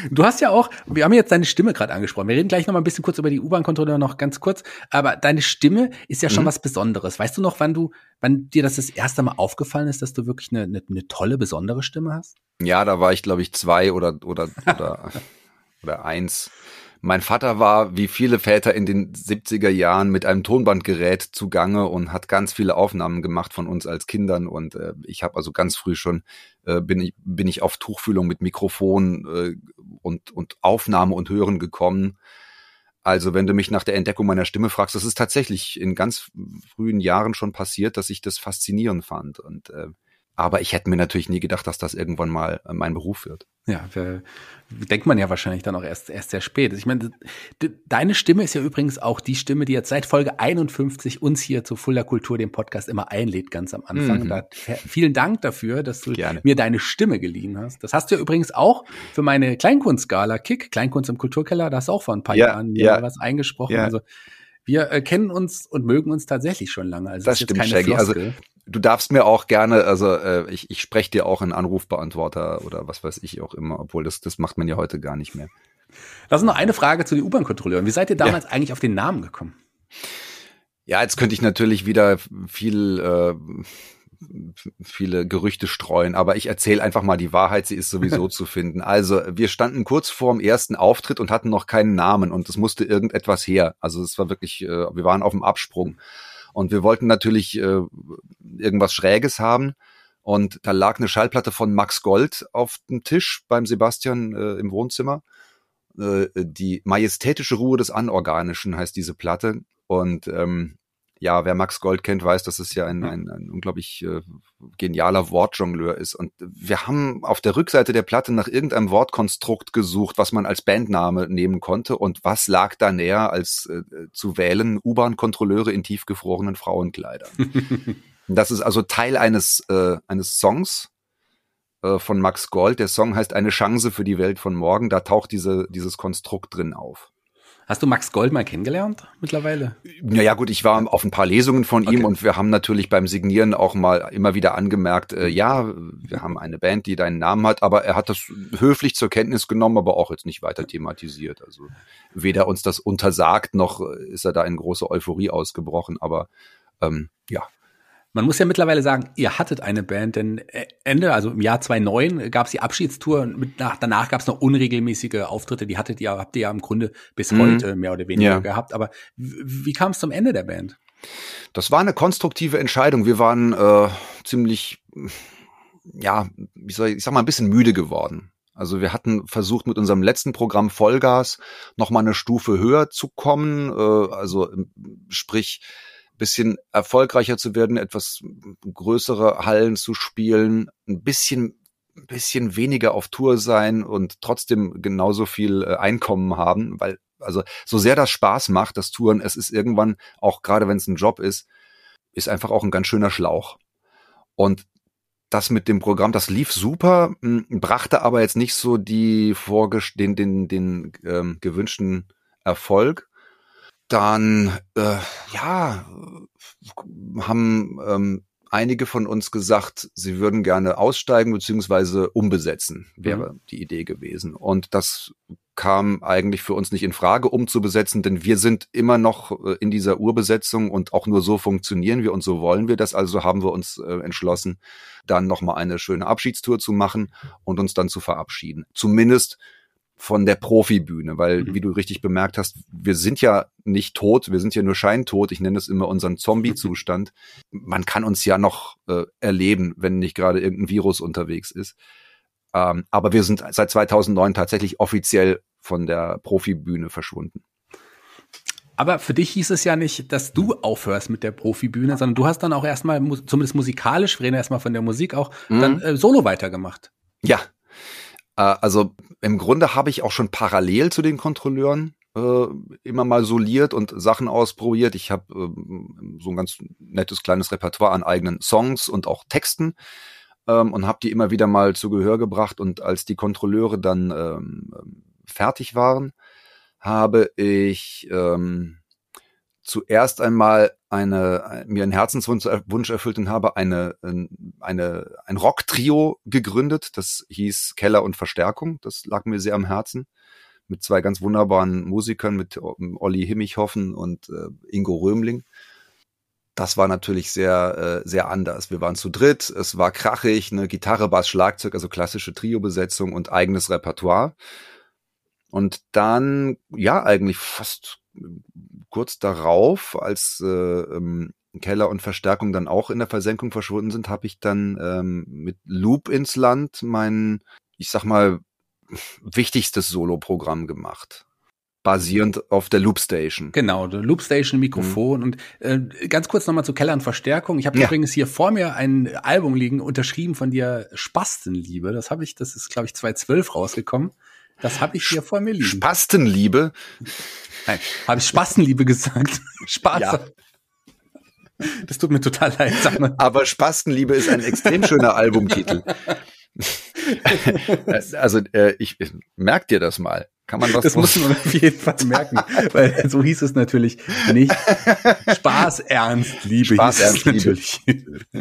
Du 0.09 0.23
hast 0.23 0.39
ja 0.39 0.51
auch, 0.51 0.69
wir 0.85 1.03
haben 1.03 1.13
jetzt 1.13 1.31
deine 1.31 1.45
Stimme 1.45 1.73
gerade 1.73 1.93
angesprochen. 1.93 2.29
Wir 2.29 2.37
reden 2.37 2.47
gleich 2.47 2.65
noch 2.65 2.73
mal 2.73 2.79
ein 2.79 2.83
bisschen 2.85 3.03
kurz 3.03 3.17
über 3.17 3.29
die 3.29 3.41
U-Bahn-Kontrolle 3.41 3.99
noch 3.99 4.17
ganz 4.17 4.39
kurz. 4.39 4.63
Aber 4.89 5.15
deine 5.17 5.41
Stimme 5.41 5.89
ist 6.07 6.21
ja 6.21 6.29
schon 6.29 6.43
mhm. 6.43 6.47
was 6.47 6.61
Besonderes. 6.61 7.19
Weißt 7.19 7.37
du 7.37 7.41
noch, 7.41 7.59
wann 7.59 7.73
du, 7.73 7.91
wann 8.21 8.49
dir 8.49 8.63
das 8.63 8.77
das 8.77 8.89
erste 8.89 9.21
Mal 9.21 9.33
aufgefallen 9.37 9.87
ist, 9.87 10.01
dass 10.01 10.13
du 10.13 10.25
wirklich 10.25 10.49
eine, 10.51 10.63
eine, 10.63 10.81
eine 10.89 11.07
tolle, 11.07 11.37
besondere 11.37 11.83
Stimme 11.83 12.13
hast? 12.13 12.37
Ja, 12.61 12.85
da 12.85 12.99
war 12.99 13.11
ich, 13.11 13.21
glaube 13.21 13.41
ich, 13.41 13.53
zwei 13.53 13.91
oder, 13.91 14.17
oder, 14.23 14.47
oder, 14.65 15.11
oder 15.83 16.05
eins. 16.05 16.51
Mein 17.05 17.21
Vater 17.21 17.59
war, 17.59 17.95
wie 17.95 18.07
viele 18.07 18.39
Väter 18.39 18.73
in 18.73 18.87
den 18.87 19.13
70er 19.13 19.69
Jahren, 19.69 20.09
mit 20.09 20.25
einem 20.25 20.41
Tonbandgerät 20.41 21.21
zugange 21.21 21.85
und 21.85 22.11
hat 22.11 22.27
ganz 22.27 22.51
viele 22.51 22.75
Aufnahmen 22.75 23.21
gemacht 23.21 23.53
von 23.53 23.67
uns 23.67 23.85
als 23.85 24.07
Kindern. 24.07 24.47
Und 24.47 24.73
äh, 24.73 24.93
ich 25.03 25.21
habe 25.21 25.35
also 25.35 25.51
ganz 25.51 25.77
früh 25.77 25.93
schon, 25.93 26.23
äh, 26.65 26.81
bin, 26.81 26.99
ich, 26.99 27.13
bin 27.17 27.45
ich 27.45 27.61
auf 27.61 27.77
Tuchfühlung 27.77 28.25
mit 28.25 28.41
Mikrofon 28.41 29.23
äh, 29.27 29.55
und, 30.01 30.31
und 30.31 30.57
Aufnahme 30.61 31.13
und 31.13 31.29
Hören 31.29 31.59
gekommen. 31.59 32.17
Also 33.03 33.35
wenn 33.35 33.45
du 33.45 33.53
mich 33.53 33.69
nach 33.69 33.83
der 33.83 33.93
Entdeckung 33.93 34.25
meiner 34.25 34.45
Stimme 34.45 34.71
fragst, 34.71 34.95
das 34.95 35.03
ist 35.03 35.15
tatsächlich 35.15 35.79
in 35.79 35.93
ganz 35.93 36.31
frühen 36.73 36.99
Jahren 36.99 37.35
schon 37.35 37.51
passiert, 37.51 37.97
dass 37.97 38.09
ich 38.09 38.21
das 38.21 38.39
faszinierend 38.39 39.05
fand. 39.05 39.37
Und 39.37 39.69
äh, 39.69 39.89
aber 40.35 40.61
ich 40.61 40.73
hätte 40.73 40.89
mir 40.89 40.97
natürlich 40.97 41.29
nie 41.29 41.39
gedacht, 41.39 41.65
dass 41.65 41.77
das 41.77 41.93
irgendwann 41.93 42.29
mal 42.29 42.59
äh, 42.65 42.73
mein 42.73 42.93
Beruf 42.93 43.25
wird. 43.25 43.47
Ja, 43.67 43.85
für, 43.89 44.21
denkt 44.69 45.05
man 45.05 45.17
ja 45.17 45.29
wahrscheinlich 45.29 45.63
dann 45.63 45.75
auch 45.75 45.83
erst, 45.83 46.09
erst 46.09 46.31
sehr 46.31 46.41
spät. 46.41 46.73
Ich 46.73 46.85
meine, 46.85 47.11
deine 47.87 48.13
Stimme 48.13 48.43
ist 48.43 48.53
ja 48.53 48.61
übrigens 48.61 48.99
auch 48.99 49.19
die 49.19 49.35
Stimme, 49.35 49.65
die 49.65 49.73
jetzt 49.73 49.89
seit 49.89 50.05
Folge 50.05 50.39
51 50.39 51.21
uns 51.21 51.41
hier 51.41 51.63
zu 51.63 51.75
Fuller 51.75 52.03
Kultur, 52.03 52.37
dem 52.37 52.51
Podcast, 52.51 52.89
immer 52.89 53.11
einlädt, 53.11 53.49
ganz 53.49 53.73
am 53.73 53.83
Anfang. 53.85 54.25
Mhm. 54.25 54.29
Da, 54.29 54.47
vielen 54.51 55.13
Dank 55.13 55.41
dafür, 55.41 55.81
dass 55.81 56.01
du 56.01 56.13
Gerne. 56.13 56.41
mir 56.43 56.55
deine 56.55 56.79
Stimme 56.79 57.19
geliehen 57.19 57.57
hast. 57.57 57.83
Das 57.83 57.93
hast 57.93 58.11
du 58.11 58.15
ja 58.15 58.21
übrigens 58.21 58.51
auch 58.51 58.83
für 59.13 59.21
meine 59.21 59.57
Kleinkunstskala 59.57 60.37
Kick, 60.37 60.71
Kleinkunst 60.71 61.09
im 61.09 61.17
Kulturkeller, 61.17 61.69
da 61.69 61.77
hast 61.77 61.87
du 61.87 61.93
auch 61.93 62.03
vor 62.03 62.15
ein 62.15 62.23
paar 62.23 62.35
ja, 62.35 62.47
Jahren 62.47 62.75
ja. 62.75 63.01
was 63.01 63.19
eingesprochen. 63.19 63.75
Ja. 63.75 63.85
Also 63.85 64.01
wir 64.65 64.91
äh, 64.91 65.01
kennen 65.01 65.31
uns 65.31 65.65
und 65.65 65.85
mögen 65.85 66.11
uns 66.11 66.25
tatsächlich 66.25 66.71
schon 66.71 66.87
lange. 66.87 67.09
Also 67.09 67.25
das, 67.25 67.39
das 67.39 67.49
stimmt, 67.49 67.65
Shaggy. 67.65 67.95
Also 67.95 68.13
du 68.65 68.79
darfst 68.79 69.11
mir 69.11 69.25
auch 69.25 69.47
gerne, 69.47 69.83
also 69.83 70.15
äh, 70.15 70.49
ich, 70.51 70.69
ich 70.69 70.81
spreche 70.81 71.11
dir 71.11 71.25
auch 71.25 71.41
einen 71.41 71.53
Anrufbeantworter 71.53 72.63
oder 72.65 72.87
was 72.87 73.03
weiß 73.03 73.19
ich 73.21 73.41
auch 73.41 73.53
immer, 73.53 73.79
obwohl 73.79 74.03
das, 74.03 74.21
das 74.21 74.37
macht 74.37 74.57
man 74.57 74.67
ja 74.67 74.75
heute 74.75 74.99
gar 74.99 75.15
nicht 75.15 75.35
mehr. 75.35 75.47
Lass 76.29 76.41
uns 76.41 76.47
noch 76.47 76.57
eine 76.57 76.73
Frage 76.73 77.05
zu 77.05 77.15
den 77.15 77.23
U-Bahn-Kontrolleuren. 77.23 77.85
Wie 77.85 77.91
seid 77.91 78.09
ihr 78.09 78.17
damals 78.17 78.45
ja. 78.45 78.51
eigentlich 78.51 78.73
auf 78.73 78.79
den 78.79 78.95
Namen 78.95 79.21
gekommen? 79.21 79.55
Ja, 80.85 81.01
jetzt 81.01 81.17
könnte 81.17 81.33
ich 81.33 81.41
natürlich 81.41 81.85
wieder 81.85 82.17
viel 82.47 82.99
äh, 82.99 83.33
viele 84.81 85.27
Gerüchte 85.27 85.67
streuen, 85.67 86.15
aber 86.15 86.35
ich 86.35 86.47
erzähle 86.47 86.81
einfach 86.81 87.01
mal 87.01 87.17
die 87.17 87.33
Wahrheit, 87.33 87.67
sie 87.67 87.75
ist 87.75 87.89
sowieso 87.89 88.27
zu 88.29 88.45
finden. 88.45 88.81
Also, 88.81 89.21
wir 89.27 89.47
standen 89.47 89.83
kurz 89.83 90.09
vorm 90.09 90.39
ersten 90.39 90.75
Auftritt 90.75 91.19
und 91.19 91.31
hatten 91.31 91.49
noch 91.49 91.67
keinen 91.67 91.95
Namen 91.95 92.31
und 92.31 92.49
es 92.49 92.57
musste 92.57 92.85
irgendetwas 92.85 93.45
her. 93.45 93.75
Also, 93.79 94.01
es 94.01 94.17
war 94.17 94.29
wirklich, 94.29 94.63
äh, 94.63 94.67
wir 94.67 95.03
waren 95.03 95.23
auf 95.23 95.31
dem 95.31 95.43
Absprung. 95.43 95.97
Und 96.55 96.71
wir 96.71 96.83
wollten 96.83 97.05
natürlich 97.05 97.59
äh, 97.59 97.81
irgendwas 98.57 98.93
Schräges 98.93 99.39
haben. 99.39 99.73
Und 100.21 100.61
da 100.63 100.71
lag 100.71 100.97
eine 100.97 101.09
Schallplatte 101.09 101.51
von 101.51 101.73
Max 101.73 102.01
Gold 102.01 102.45
auf 102.53 102.77
dem 102.89 103.03
Tisch 103.03 103.43
beim 103.49 103.65
Sebastian 103.65 104.33
äh, 104.33 104.53
im 104.53 104.71
Wohnzimmer. 104.71 105.21
Äh, 105.99 106.27
die 106.33 106.81
majestätische 106.85 107.55
Ruhe 107.55 107.77
des 107.77 107.91
Anorganischen 107.91 108.77
heißt 108.77 108.95
diese 108.95 109.13
Platte. 109.13 109.63
Und 109.87 110.29
ähm, 110.29 110.77
ja, 111.19 111.45
wer 111.45 111.55
Max 111.55 111.79
Gold 111.79 112.03
kennt, 112.03 112.23
weiß, 112.23 112.43
dass 112.43 112.59
es 112.59 112.75
ja 112.75 112.85
ein, 112.85 113.03
ein, 113.03 113.29
ein 113.29 113.49
unglaublich 113.49 114.03
äh, 114.05 114.21
genialer 114.77 115.29
Wortjongleur 115.29 115.97
ist. 115.97 116.13
Und 116.13 116.33
wir 116.39 116.87
haben 116.87 117.23
auf 117.23 117.39
der 117.39 117.55
Rückseite 117.55 117.93
der 117.93 118.01
Platte 118.01 118.33
nach 118.33 118.47
irgendeinem 118.47 118.89
Wortkonstrukt 118.89 119.71
gesucht, 119.71 120.17
was 120.17 120.33
man 120.33 120.45
als 120.45 120.61
Bandname 120.61 121.27
nehmen 121.29 121.61
konnte. 121.61 121.97
Und 121.97 122.19
was 122.23 122.47
lag 122.47 122.75
da 122.75 122.91
näher, 122.91 123.31
als 123.31 123.65
äh, 123.67 123.83
zu 124.11 124.37
wählen 124.37 124.79
U-Bahn-Kontrolleure 124.83 125.71
in 125.71 125.83
tiefgefrorenen 125.83 126.57
Frauenkleidern? 126.57 127.29
das 128.27 128.51
ist 128.51 128.61
also 128.61 128.81
Teil 128.81 129.15
eines, 129.15 129.63
äh, 129.69 129.97
eines 130.07 130.37
Songs 130.37 130.89
äh, 131.81 131.97
von 131.97 132.19
Max 132.19 132.49
Gold. 132.49 132.79
Der 132.79 132.89
Song 132.89 133.15
heißt 133.15 133.33
Eine 133.33 133.49
Chance 133.49 133.91
für 133.91 134.03
die 134.03 134.17
Welt 134.17 134.37
von 134.37 134.53
morgen. 134.53 134.89
Da 134.89 134.99
taucht 134.99 135.31
diese, 135.31 135.65
dieses 135.69 135.95
Konstrukt 135.95 136.55
drin 136.55 136.73
auf. 136.73 137.13
Hast 137.67 137.81
du 137.81 137.87
Max 137.87 138.11
Gold 138.11 138.31
mal 138.31 138.45
kennengelernt 138.45 139.07
mittlerweile? 139.21 139.75
Naja 140.01 140.35
gut, 140.35 140.51
ich 140.51 140.63
war 140.63 140.93
auf 140.93 141.03
ein 141.03 141.09
paar 141.09 141.25
Lesungen 141.25 141.63
von 141.63 141.87
okay. 141.87 141.97
ihm 141.97 142.05
und 142.05 142.21
wir 142.21 142.35
haben 142.35 142.51
natürlich 142.51 142.89
beim 142.89 143.07
Signieren 143.07 143.55
auch 143.55 143.73
mal 143.73 144.09
immer 144.11 144.35
wieder 144.35 144.55
angemerkt, 144.55 145.13
äh, 145.13 145.27
ja, 145.27 145.73
wir 145.75 146.21
haben 146.21 146.37
eine 146.37 146.59
Band, 146.59 146.85
die 146.85 146.95
deinen 146.95 147.17
Namen 147.17 147.47
hat, 147.47 147.63
aber 147.63 147.83
er 147.83 147.95
hat 147.95 148.09
das 148.09 148.31
höflich 148.59 148.93
zur 148.93 149.09
Kenntnis 149.09 149.47
genommen, 149.47 149.79
aber 149.79 149.97
auch 149.97 150.11
jetzt 150.11 150.27
nicht 150.27 150.43
weiter 150.43 150.67
thematisiert. 150.67 151.43
Also 151.43 151.63
weder 152.13 152.47
uns 152.47 152.61
das 152.61 152.79
untersagt, 152.79 153.55
noch 153.55 153.81
ist 153.81 154.25
er 154.25 154.33
da 154.33 154.43
in 154.43 154.57
große 154.57 154.89
Euphorie 154.89 155.31
ausgebrochen, 155.31 155.97
aber 155.99 156.29
ähm, 156.81 157.09
ja, 157.29 157.47
man 158.15 158.23
muss 158.23 158.39
ja 158.39 158.45
mittlerweile 158.45 158.81
sagen, 158.81 159.09
ihr 159.17 159.37
hattet 159.37 159.59
eine 159.59 159.83
Band, 159.83 160.15
denn 160.15 160.37
äh, 160.37 160.67
Ende, 160.85 161.13
also 161.13 161.31
im 161.31 161.41
Jahr 161.41 161.59
2009 161.59 162.31
gab 162.31 162.45
es 162.45 162.51
die 162.51 162.61
Abschiedstour 162.61 163.25
mit 163.25 163.59
nach, 163.59 163.75
danach 163.75 164.07
gab 164.07 164.21
es 164.21 164.27
noch 164.27 164.39
unregelmäßige 164.39 165.23
Auftritte, 165.27 165.67
die 165.67 165.77
hattet 165.77 165.99
ihr, 165.99 166.11
habt 166.11 166.33
ihr 166.37 166.43
ja 166.43 166.51
im 166.51 166.61
Grunde 166.61 166.93
bis 167.17 167.33
mhm. 167.33 167.41
heute 167.41 167.75
mehr 167.75 167.91
oder 167.91 168.07
weniger 168.07 168.31
ja. 168.31 168.39
gehabt. 168.39 168.73
Aber 168.73 168.89
wie 169.17 169.73
kam 169.73 169.91
es 169.91 169.99
zum 169.99 170.11
Ende 170.11 170.31
der 170.31 170.43
Band? 170.43 170.79
Das 171.51 171.71
war 171.71 171.81
eine 171.81 171.91
konstruktive 171.91 172.57
Entscheidung. 172.57 173.05
Wir 173.05 173.19
waren 173.19 173.51
äh, 173.51 173.89
ziemlich, 174.23 174.81
ja, 175.83 176.29
wie 176.55 176.73
soll 176.73 176.87
ich, 176.87 176.95
ich 176.95 177.03
sag 177.03 177.13
mal, 177.13 177.19
ein 177.19 177.25
bisschen 177.25 177.49
müde 177.49 177.73
geworden. 177.73 178.31
Also 178.53 178.79
wir 178.79 178.93
hatten 178.93 179.27
versucht 179.27 179.67
mit 179.67 179.77
unserem 179.77 180.01
letzten 180.01 180.31
Programm 180.31 180.69
Vollgas 180.69 181.37
noch 181.75 181.89
mal 181.89 181.99
eine 181.99 182.13
Stufe 182.13 182.59
höher 182.59 182.89
zu 182.89 183.09
kommen, 183.09 183.69
äh, 183.71 184.13
also 184.13 184.49
sprich 185.09 185.59
bisschen 186.17 186.57
erfolgreicher 186.71 187.37
zu 187.37 187.55
werden, 187.55 187.77
etwas 187.77 188.21
größere 188.61 189.45
Hallen 189.45 189.75
zu 189.75 189.93
spielen, 189.93 190.69
ein 190.87 191.03
bisschen 191.03 191.59
ein 191.97 192.07
bisschen 192.07 192.55
weniger 192.55 192.93
auf 192.93 193.07
Tour 193.07 193.37
sein 193.37 193.83
und 193.83 194.21
trotzdem 194.21 194.81
genauso 194.81 195.25
viel 195.25 195.63
äh, 195.63 195.75
Einkommen 195.75 196.35
haben, 196.35 196.79
weil 196.79 196.99
also 197.19 197.43
so 197.65 197.77
sehr 197.77 197.95
das 197.95 198.09
Spaß 198.09 198.49
macht, 198.49 198.77
das 198.77 198.91
Touren, 198.91 199.21
es 199.21 199.35
ist 199.35 199.51
irgendwann 199.51 199.95
auch 200.19 200.41
gerade 200.41 200.67
wenn 200.67 200.77
es 200.77 200.87
ein 200.87 200.97
Job 200.97 201.19
ist, 201.19 201.47
ist 202.11 202.29
einfach 202.29 202.51
auch 202.51 202.63
ein 202.63 202.71
ganz 202.71 202.87
schöner 202.87 203.09
Schlauch. 203.09 203.57
Und 204.35 204.65
das 205.29 205.49
mit 205.49 205.67
dem 205.67 205.79
Programm, 205.79 206.11
das 206.11 206.29
lief 206.29 206.51
super, 206.51 207.15
brachte 207.21 208.01
aber 208.01 208.21
jetzt 208.21 208.35
nicht 208.35 208.53
so 208.53 208.77
die 208.77 209.33
vorges 209.33 209.93
den 209.95 210.15
den 210.15 210.47
den 210.47 210.91
ähm, 211.05 211.37
gewünschten 211.39 212.07
Erfolg 212.43 213.09
dann 213.87 214.57
äh, 214.75 214.97
ja 215.33 215.85
haben 217.19 217.79
ähm, 217.85 218.25
einige 218.49 218.85
von 218.85 219.05
uns 219.05 219.31
gesagt, 219.31 219.89
sie 219.95 220.19
würden 220.19 220.43
gerne 220.43 220.77
aussteigen 220.77 221.33
beziehungsweise 221.33 222.09
umbesetzen, 222.11 222.87
wäre 222.95 223.33
mhm. 223.33 223.41
die 223.49 223.61
Idee 223.61 223.83
gewesen. 223.83 224.33
Und 224.33 224.73
das 224.73 225.11
kam 225.55 226.03
eigentlich 226.03 226.41
für 226.41 226.53
uns 226.53 226.71
nicht 226.71 226.83
in 226.83 226.93
Frage, 226.93 227.29
umzubesetzen, 227.29 228.03
denn 228.03 228.23
wir 228.23 228.37
sind 228.37 228.67
immer 228.71 228.97
noch 228.97 229.31
äh, 229.45 229.57
in 229.59 229.71
dieser 229.71 229.99
Urbesetzung 229.99 230.69
und 230.69 230.93
auch 230.93 231.07
nur 231.07 231.21
so 231.21 231.37
funktionieren 231.37 232.03
wir 232.03 232.13
und 232.13 232.23
so 232.23 232.41
wollen 232.41 232.67
wir 232.67 232.75
das. 232.75 232.93
Also 232.93 233.23
haben 233.23 233.41
wir 233.41 233.51
uns 233.51 233.77
äh, 233.77 233.99
entschlossen, 233.99 234.59
dann 235.05 235.27
nochmal 235.27 235.55
eine 235.55 235.79
schöne 235.79 236.07
Abschiedstour 236.07 236.59
zu 236.59 236.71
machen 236.73 237.13
und 237.43 237.59
uns 237.59 237.73
dann 237.73 237.89
zu 237.89 237.99
verabschieden. 237.99 238.65
Zumindest 238.73 239.37
von 239.97 240.25
der 240.25 240.35
Profibühne, 240.35 241.17
weil, 241.17 241.43
mhm. 241.43 241.53
wie 241.53 241.61
du 241.61 241.71
richtig 241.71 242.01
bemerkt 242.01 242.37
hast, 242.37 242.57
wir 242.71 242.95
sind 242.95 243.21
ja 243.21 243.45
nicht 243.63 243.95
tot, 243.95 244.31
wir 244.31 244.39
sind 244.39 244.53
ja 244.53 244.61
nur 244.61 244.75
scheintot. 244.75 245.31
Ich 245.31 245.39
nenne 245.39 245.57
es 245.57 245.67
immer 245.67 245.87
unseren 245.87 246.17
Zombie-Zustand. 246.17 247.13
Man 247.51 247.85
kann 247.85 248.03
uns 248.03 248.25
ja 248.25 248.37
noch 248.37 248.75
äh, 248.87 249.03
erleben, 249.19 249.73
wenn 249.77 249.99
nicht 249.99 250.15
gerade 250.15 250.41
irgendein 250.41 250.69
Virus 250.69 250.99
unterwegs 250.99 251.51
ist. 251.51 251.75
Ähm, 252.53 252.85
aber 252.91 253.13
wir 253.13 253.23
sind 253.23 253.43
seit 253.51 253.69
2009 253.69 254.33
tatsächlich 254.33 254.79
offiziell 254.79 255.41
von 255.61 255.85
der 255.87 256.19
Profibühne 256.19 256.89
verschwunden. 256.89 257.43
Aber 258.77 258.99
für 258.99 259.13
dich 259.13 259.29
hieß 259.31 259.51
es 259.51 259.63
ja 259.63 259.75
nicht, 259.75 260.11
dass 260.11 260.33
du 260.33 260.53
aufhörst 260.53 261.09
mit 261.09 261.23
der 261.23 261.31
Profibühne, 261.31 261.97
sondern 261.97 262.15
du 262.15 262.25
hast 262.25 262.39
dann 262.39 262.53
auch 262.53 262.65
erstmal, 262.65 262.99
zumindest 263.25 263.55
musikalisch, 263.55 264.19
wir 264.19 264.25
reden 264.25 264.35
erstmal 264.35 264.59
von 264.59 264.73
der 264.73 264.81
Musik 264.81 265.13
auch, 265.13 265.31
mhm. 265.49 265.61
dann 265.61 265.81
äh, 265.81 265.95
solo 265.95 266.25
weitergemacht. 266.25 266.91
Ja. 267.23 267.39
Äh, 268.37 268.55
also 268.61 268.95
im 269.21 269.37
Grunde 269.37 269.75
habe 269.75 269.89
ich 269.89 270.03
auch 270.03 270.11
schon 270.11 270.29
parallel 270.29 270.91
zu 270.91 271.01
den 271.01 271.17
Kontrolleuren 271.17 271.95
äh, 272.15 272.47
immer 272.83 273.05
mal 273.05 273.23
soliert 273.25 273.73
und 273.73 273.93
Sachen 273.95 274.27
ausprobiert. 274.27 274.95
Ich 274.95 275.11
habe 275.11 275.25
äh, 275.33 276.21
so 276.21 276.29
ein 276.29 276.35
ganz 276.35 276.57
nettes 276.79 277.23
kleines 277.23 277.51
Repertoire 277.51 277.91
an 277.91 278.03
eigenen 278.03 278.39
Songs 278.41 278.87
und 278.87 279.07
auch 279.07 279.23
Texten 279.27 279.75
ähm, 280.47 280.73
und 280.73 280.87
habe 280.87 280.99
die 281.01 281.11
immer 281.11 281.31
wieder 281.31 281.47
mal 281.47 281.75
zu 281.75 281.89
Gehör 281.89 282.17
gebracht. 282.17 282.59
Und 282.59 282.81
als 282.81 283.05
die 283.05 283.15
Kontrolleure 283.15 283.77
dann 283.79 284.11
ähm, 284.11 284.71
fertig 285.25 285.75
waren, 285.75 286.13
habe 286.79 287.31
ich 287.35 288.07
ähm, 288.11 288.77
zuerst 289.65 290.21
einmal 290.21 290.71
eine 290.89 291.65
mir 291.67 291.83
einen 291.83 291.91
Herzenswunsch 291.91 292.45
Wunsch 292.67 292.89
erfüllt 292.89 293.17
und 293.17 293.29
habe 293.29 293.57
eine 293.57 293.97
eine 294.59 295.17
ein 295.25 295.37
Rock-Trio 295.37 296.19
gegründet. 296.25 296.97
Das 296.97 297.25
hieß 297.29 297.73
Keller 297.75 298.03
und 298.03 298.15
Verstärkung. 298.15 298.79
Das 298.81 299.05
lag 299.05 299.25
mir 299.25 299.39
sehr 299.39 299.55
am 299.55 299.65
Herzen 299.65 300.07
mit 300.67 300.83
zwei 300.83 301.01
ganz 301.01 301.21
wunderbaren 301.21 301.85
Musikern, 301.85 302.35
mit 302.35 302.59
Olli 302.61 303.25
Himmichhoffen 303.25 303.93
und 303.93 304.29
äh, 304.29 304.47
Ingo 304.69 304.95
Römling. 304.95 305.43
Das 306.55 306.77
war 306.77 306.87
natürlich 306.87 307.31
sehr, 307.31 308.03
äh, 308.05 308.09
sehr 308.09 308.29
anders. 308.29 308.71
Wir 308.71 308.81
waren 308.81 308.95
zu 308.95 309.09
dritt, 309.09 309.49
es 309.49 309.77
war 309.77 309.91
krachig, 309.91 310.51
eine 310.51 310.67
Gitarre, 310.67 311.09
Bass, 311.09 311.27
Schlagzeug, 311.27 311.73
also 311.73 311.89
klassische 311.89 312.33
Trio-Besetzung 312.33 313.13
und 313.13 313.31
eigenes 313.31 313.69
Repertoire. 313.69 314.35
Und 315.51 315.81
dann, 315.91 316.57
ja, 316.69 317.03
eigentlich 317.03 317.37
fast 317.37 317.99
kurz 318.89 319.19
darauf, 319.19 320.01
als 320.01 320.41
äh, 320.43 320.47
ähm, 320.47 321.33
Keller 321.61 321.89
und 321.89 322.01
Verstärkung 322.01 322.51
dann 322.53 322.67
auch 322.67 322.89
in 322.89 322.99
der 322.99 323.07
Versenkung 323.07 323.51
verschwunden 323.51 323.91
sind, 323.91 324.09
habe 324.09 324.27
ich 324.27 324.39
dann 324.39 324.77
ähm, 324.81 325.25
mit 325.27 325.57
Loop 325.65 326.09
ins 326.09 326.35
Land 326.35 326.83
mein, 326.83 327.41
ich 327.77 327.89
sag 327.89 328.03
mal, 328.03 328.39
wichtigstes 329.21 329.89
Solo-Programm 329.89 330.67
gemacht 330.67 331.25
basierend 331.85 332.51
auf 332.51 332.67
der 332.67 332.81
Loopstation. 332.81 333.51
Genau, 333.51 333.87
der 333.87 334.01
Loopstation 334.01 334.59
Mikrofon 334.59 335.19
mhm. 335.19 335.23
und 335.23 335.37
äh, 335.59 336.07
ganz 336.07 336.27
kurz 336.27 336.47
nochmal 336.47 336.65
zu 336.65 336.73
Keller 336.73 336.93
und 336.93 337.03
Verstärkung. 337.03 337.59
Ich 337.59 337.67
habe 337.67 337.77
ja. 337.77 337.85
übrigens 337.85 338.11
hier 338.11 338.27
vor 338.27 338.49
mir 338.51 338.75
ein 338.75 339.15
Album 339.17 339.53
liegen, 339.53 339.79
unterschrieben 339.79 340.33
von 340.33 340.49
dir 340.49 340.89
Spastenliebe. 340.93 341.93
Das 341.93 342.09
habe 342.09 342.23
ich, 342.23 342.33
das 342.33 342.55
ist 342.55 342.69
glaube 342.69 342.87
ich 342.87 342.95
2012 342.95 343.55
rausgekommen. 343.55 344.11
Das 344.61 344.79
habe 344.81 344.97
ich 344.97 345.07
hier 345.07 345.21
vor 345.21 345.41
mir 345.41 345.53
liegen. 345.53 345.65
Spastenliebe? 345.65 346.71
Nein, 347.67 347.79
habe 348.07 348.19
ich 348.19 348.27
Spastenliebe 348.27 348.85
gesagt? 348.85 349.41
Spaß. 349.65 350.01
Ja. 350.01 350.25
Das 351.85 351.97
tut 351.97 352.11
mir 352.11 352.19
total 352.19 352.53
leid. 352.57 352.73
Aber 353.17 353.45
Spastenliebe 353.45 354.13
ist 354.15 354.29
ein 354.29 354.41
extrem 354.41 354.83
schöner 354.83 355.15
Albumtitel. 355.15 355.83
also 358.13 358.39
äh, 358.53 358.75
ich, 358.79 358.95
ich 358.99 359.13
merk 359.35 359.67
dir 359.67 359.79
das 359.79 359.99
mal. 359.99 360.27
Kann 360.47 360.59
man 360.59 360.71
das? 360.71 360.83
Das 360.83 360.95
muss 360.95 361.15
man 361.15 361.31
auf 361.31 361.53
jeden 361.53 361.79
Fall 361.79 361.95
merken, 362.05 362.37
weil 362.71 363.09
so 363.09 363.23
hieß 363.23 363.41
es 363.41 363.55
natürlich 363.55 363.97
nicht. 364.31 364.55
Spaß 365.35 365.79
ernst 365.79 366.43
Liebe. 366.43 366.75
Spaß 366.75 366.99
ernst 366.99 367.25
natürlich. 367.25 367.81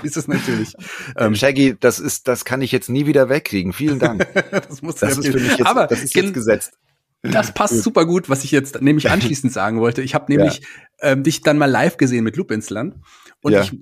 ist 0.02 0.16
es 0.16 0.28
natürlich. 0.28 0.74
Ähm, 1.16 1.34
Shaggy, 1.34 1.76
das 1.80 2.00
ist, 2.00 2.28
das 2.28 2.44
kann 2.44 2.60
ich 2.60 2.72
jetzt 2.72 2.90
nie 2.90 3.06
wieder 3.06 3.30
wegkriegen. 3.30 3.72
Vielen 3.72 3.98
Dank. 3.98 4.26
das 4.50 4.82
muss 4.82 4.96
das 4.96 5.16
ist 5.16 5.28
für 5.28 5.40
mich 5.40 5.56
jetzt, 5.56 5.66
Aber 5.66 5.86
das 5.86 6.02
ist 6.02 6.14
jetzt 6.14 6.34
gesetzt. 6.34 6.74
Das 7.22 7.54
passt 7.54 7.82
super 7.82 8.04
gut, 8.04 8.28
was 8.28 8.44
ich 8.44 8.50
jetzt 8.50 8.82
nämlich 8.82 9.10
anschließend 9.10 9.50
sagen 9.50 9.80
wollte. 9.80 10.02
Ich 10.02 10.14
habe 10.14 10.30
nämlich 10.30 10.60
ja. 11.00 11.12
ähm, 11.12 11.22
dich 11.22 11.40
dann 11.40 11.56
mal 11.56 11.70
live 11.70 11.96
gesehen 11.96 12.22
mit 12.22 12.36
Loop 12.36 12.50
ins 12.50 12.68
Land 12.68 12.96
und 13.40 13.52
ja. 13.52 13.62
ich 13.62 13.72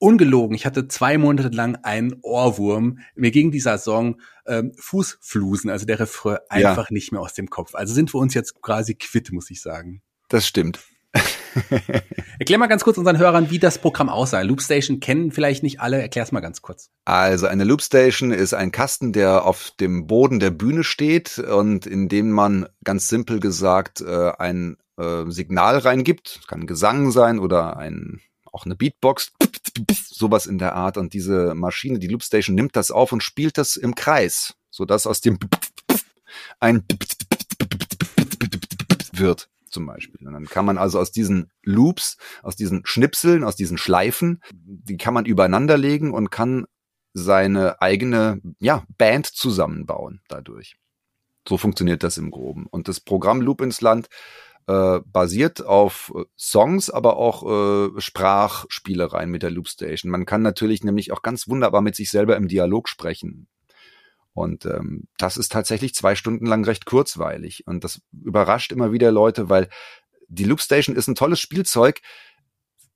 ungelogen, 0.00 0.56
ich 0.56 0.66
hatte 0.66 0.88
zwei 0.88 1.18
Monate 1.18 1.48
lang 1.48 1.76
einen 1.82 2.16
Ohrwurm. 2.22 2.98
Mir 3.14 3.30
ging 3.30 3.52
dieser 3.52 3.78
Song 3.78 4.20
ähm, 4.46 4.72
Fußflusen, 4.76 5.70
also 5.70 5.86
der 5.86 6.00
Refrain, 6.00 6.38
einfach 6.48 6.90
ja. 6.90 6.94
nicht 6.94 7.12
mehr 7.12 7.20
aus 7.20 7.34
dem 7.34 7.48
Kopf. 7.48 7.74
Also 7.74 7.94
sind 7.94 8.12
wir 8.12 8.18
uns 8.18 8.34
jetzt 8.34 8.60
quasi 8.60 8.94
quitt, 8.94 9.30
muss 9.30 9.50
ich 9.50 9.62
sagen. 9.62 10.02
Das 10.28 10.46
stimmt. 10.46 10.80
Erklär 12.38 12.58
mal 12.58 12.68
ganz 12.68 12.84
kurz 12.84 12.96
unseren 12.96 13.18
Hörern, 13.18 13.50
wie 13.50 13.58
das 13.58 13.78
Programm 13.78 14.08
aussah. 14.08 14.40
Loopstation 14.42 15.00
kennen 15.00 15.32
vielleicht 15.32 15.62
nicht 15.62 15.80
alle. 15.80 16.00
Erklär's 16.00 16.32
mal 16.32 16.40
ganz 16.40 16.62
kurz. 16.62 16.90
Also 17.04 17.46
eine 17.46 17.64
Loopstation 17.64 18.30
ist 18.30 18.54
ein 18.54 18.70
Kasten, 18.70 19.12
der 19.12 19.44
auf 19.44 19.72
dem 19.80 20.06
Boden 20.06 20.38
der 20.38 20.50
Bühne 20.50 20.84
steht 20.84 21.38
und 21.38 21.86
in 21.86 22.08
dem 22.08 22.30
man 22.30 22.66
ganz 22.84 23.08
simpel 23.08 23.40
gesagt 23.40 24.00
äh, 24.00 24.30
ein 24.38 24.76
äh, 24.96 25.24
Signal 25.26 25.78
reingibt. 25.78 26.38
Es 26.40 26.46
kann 26.46 26.66
Gesang 26.66 27.10
sein 27.10 27.40
oder 27.40 27.76
ein 27.76 28.20
auch 28.52 28.64
eine 28.64 28.74
Beatbox, 28.74 29.32
sowas 30.06 30.46
in 30.46 30.58
der 30.58 30.74
Art. 30.74 30.96
Und 30.96 31.14
diese 31.14 31.54
Maschine, 31.54 31.98
die 31.98 32.08
Loopstation, 32.08 32.54
nimmt 32.54 32.76
das 32.76 32.90
auf 32.90 33.12
und 33.12 33.22
spielt 33.22 33.58
das 33.58 33.76
im 33.76 33.94
Kreis, 33.94 34.54
sodass 34.70 35.06
aus 35.06 35.20
dem 35.20 35.38
ein 36.60 36.84
wird 39.12 39.48
zum 39.68 39.86
Beispiel. 39.86 40.26
Und 40.26 40.32
dann 40.32 40.46
kann 40.46 40.64
man 40.64 40.78
also 40.78 40.98
aus 40.98 41.12
diesen 41.12 41.50
Loops, 41.62 42.16
aus 42.42 42.56
diesen 42.56 42.82
Schnipseln, 42.84 43.44
aus 43.44 43.56
diesen 43.56 43.78
Schleifen, 43.78 44.42
die 44.52 44.96
kann 44.96 45.14
man 45.14 45.24
übereinander 45.24 45.78
legen 45.78 46.12
und 46.12 46.30
kann 46.30 46.66
seine 47.12 47.80
eigene 47.80 48.40
ja, 48.58 48.84
Band 48.98 49.26
zusammenbauen 49.26 50.20
dadurch. 50.28 50.76
So 51.48 51.56
funktioniert 51.56 52.02
das 52.02 52.18
im 52.18 52.30
Groben. 52.30 52.66
Und 52.66 52.88
das 52.88 53.00
Programm 53.00 53.40
Loop 53.40 53.60
ins 53.60 53.80
Land 53.80 54.08
äh, 54.70 55.00
basiert 55.04 55.66
auf 55.66 56.12
äh, 56.14 56.24
Songs, 56.38 56.90
aber 56.90 57.16
auch 57.16 57.42
äh, 57.96 58.00
Sprachspielereien 58.00 59.28
mit 59.28 59.42
der 59.42 59.50
Loopstation. 59.50 60.12
Man 60.12 60.26
kann 60.26 60.42
natürlich 60.42 60.84
nämlich 60.84 61.10
auch 61.10 61.22
ganz 61.22 61.48
wunderbar 61.48 61.80
mit 61.80 61.96
sich 61.96 62.08
selber 62.08 62.36
im 62.36 62.46
Dialog 62.46 62.88
sprechen. 62.88 63.48
Und 64.32 64.66
ähm, 64.66 65.08
das 65.18 65.36
ist 65.36 65.50
tatsächlich 65.50 65.92
zwei 65.94 66.14
Stunden 66.14 66.46
lang 66.46 66.64
recht 66.64 66.86
kurzweilig. 66.86 67.66
Und 67.66 67.82
das 67.82 68.00
überrascht 68.12 68.70
immer 68.70 68.92
wieder 68.92 69.10
Leute, 69.10 69.48
weil 69.48 69.68
die 70.28 70.44
Loopstation 70.44 70.94
ist 70.94 71.08
ein 71.08 71.16
tolles 71.16 71.40
Spielzeug, 71.40 72.00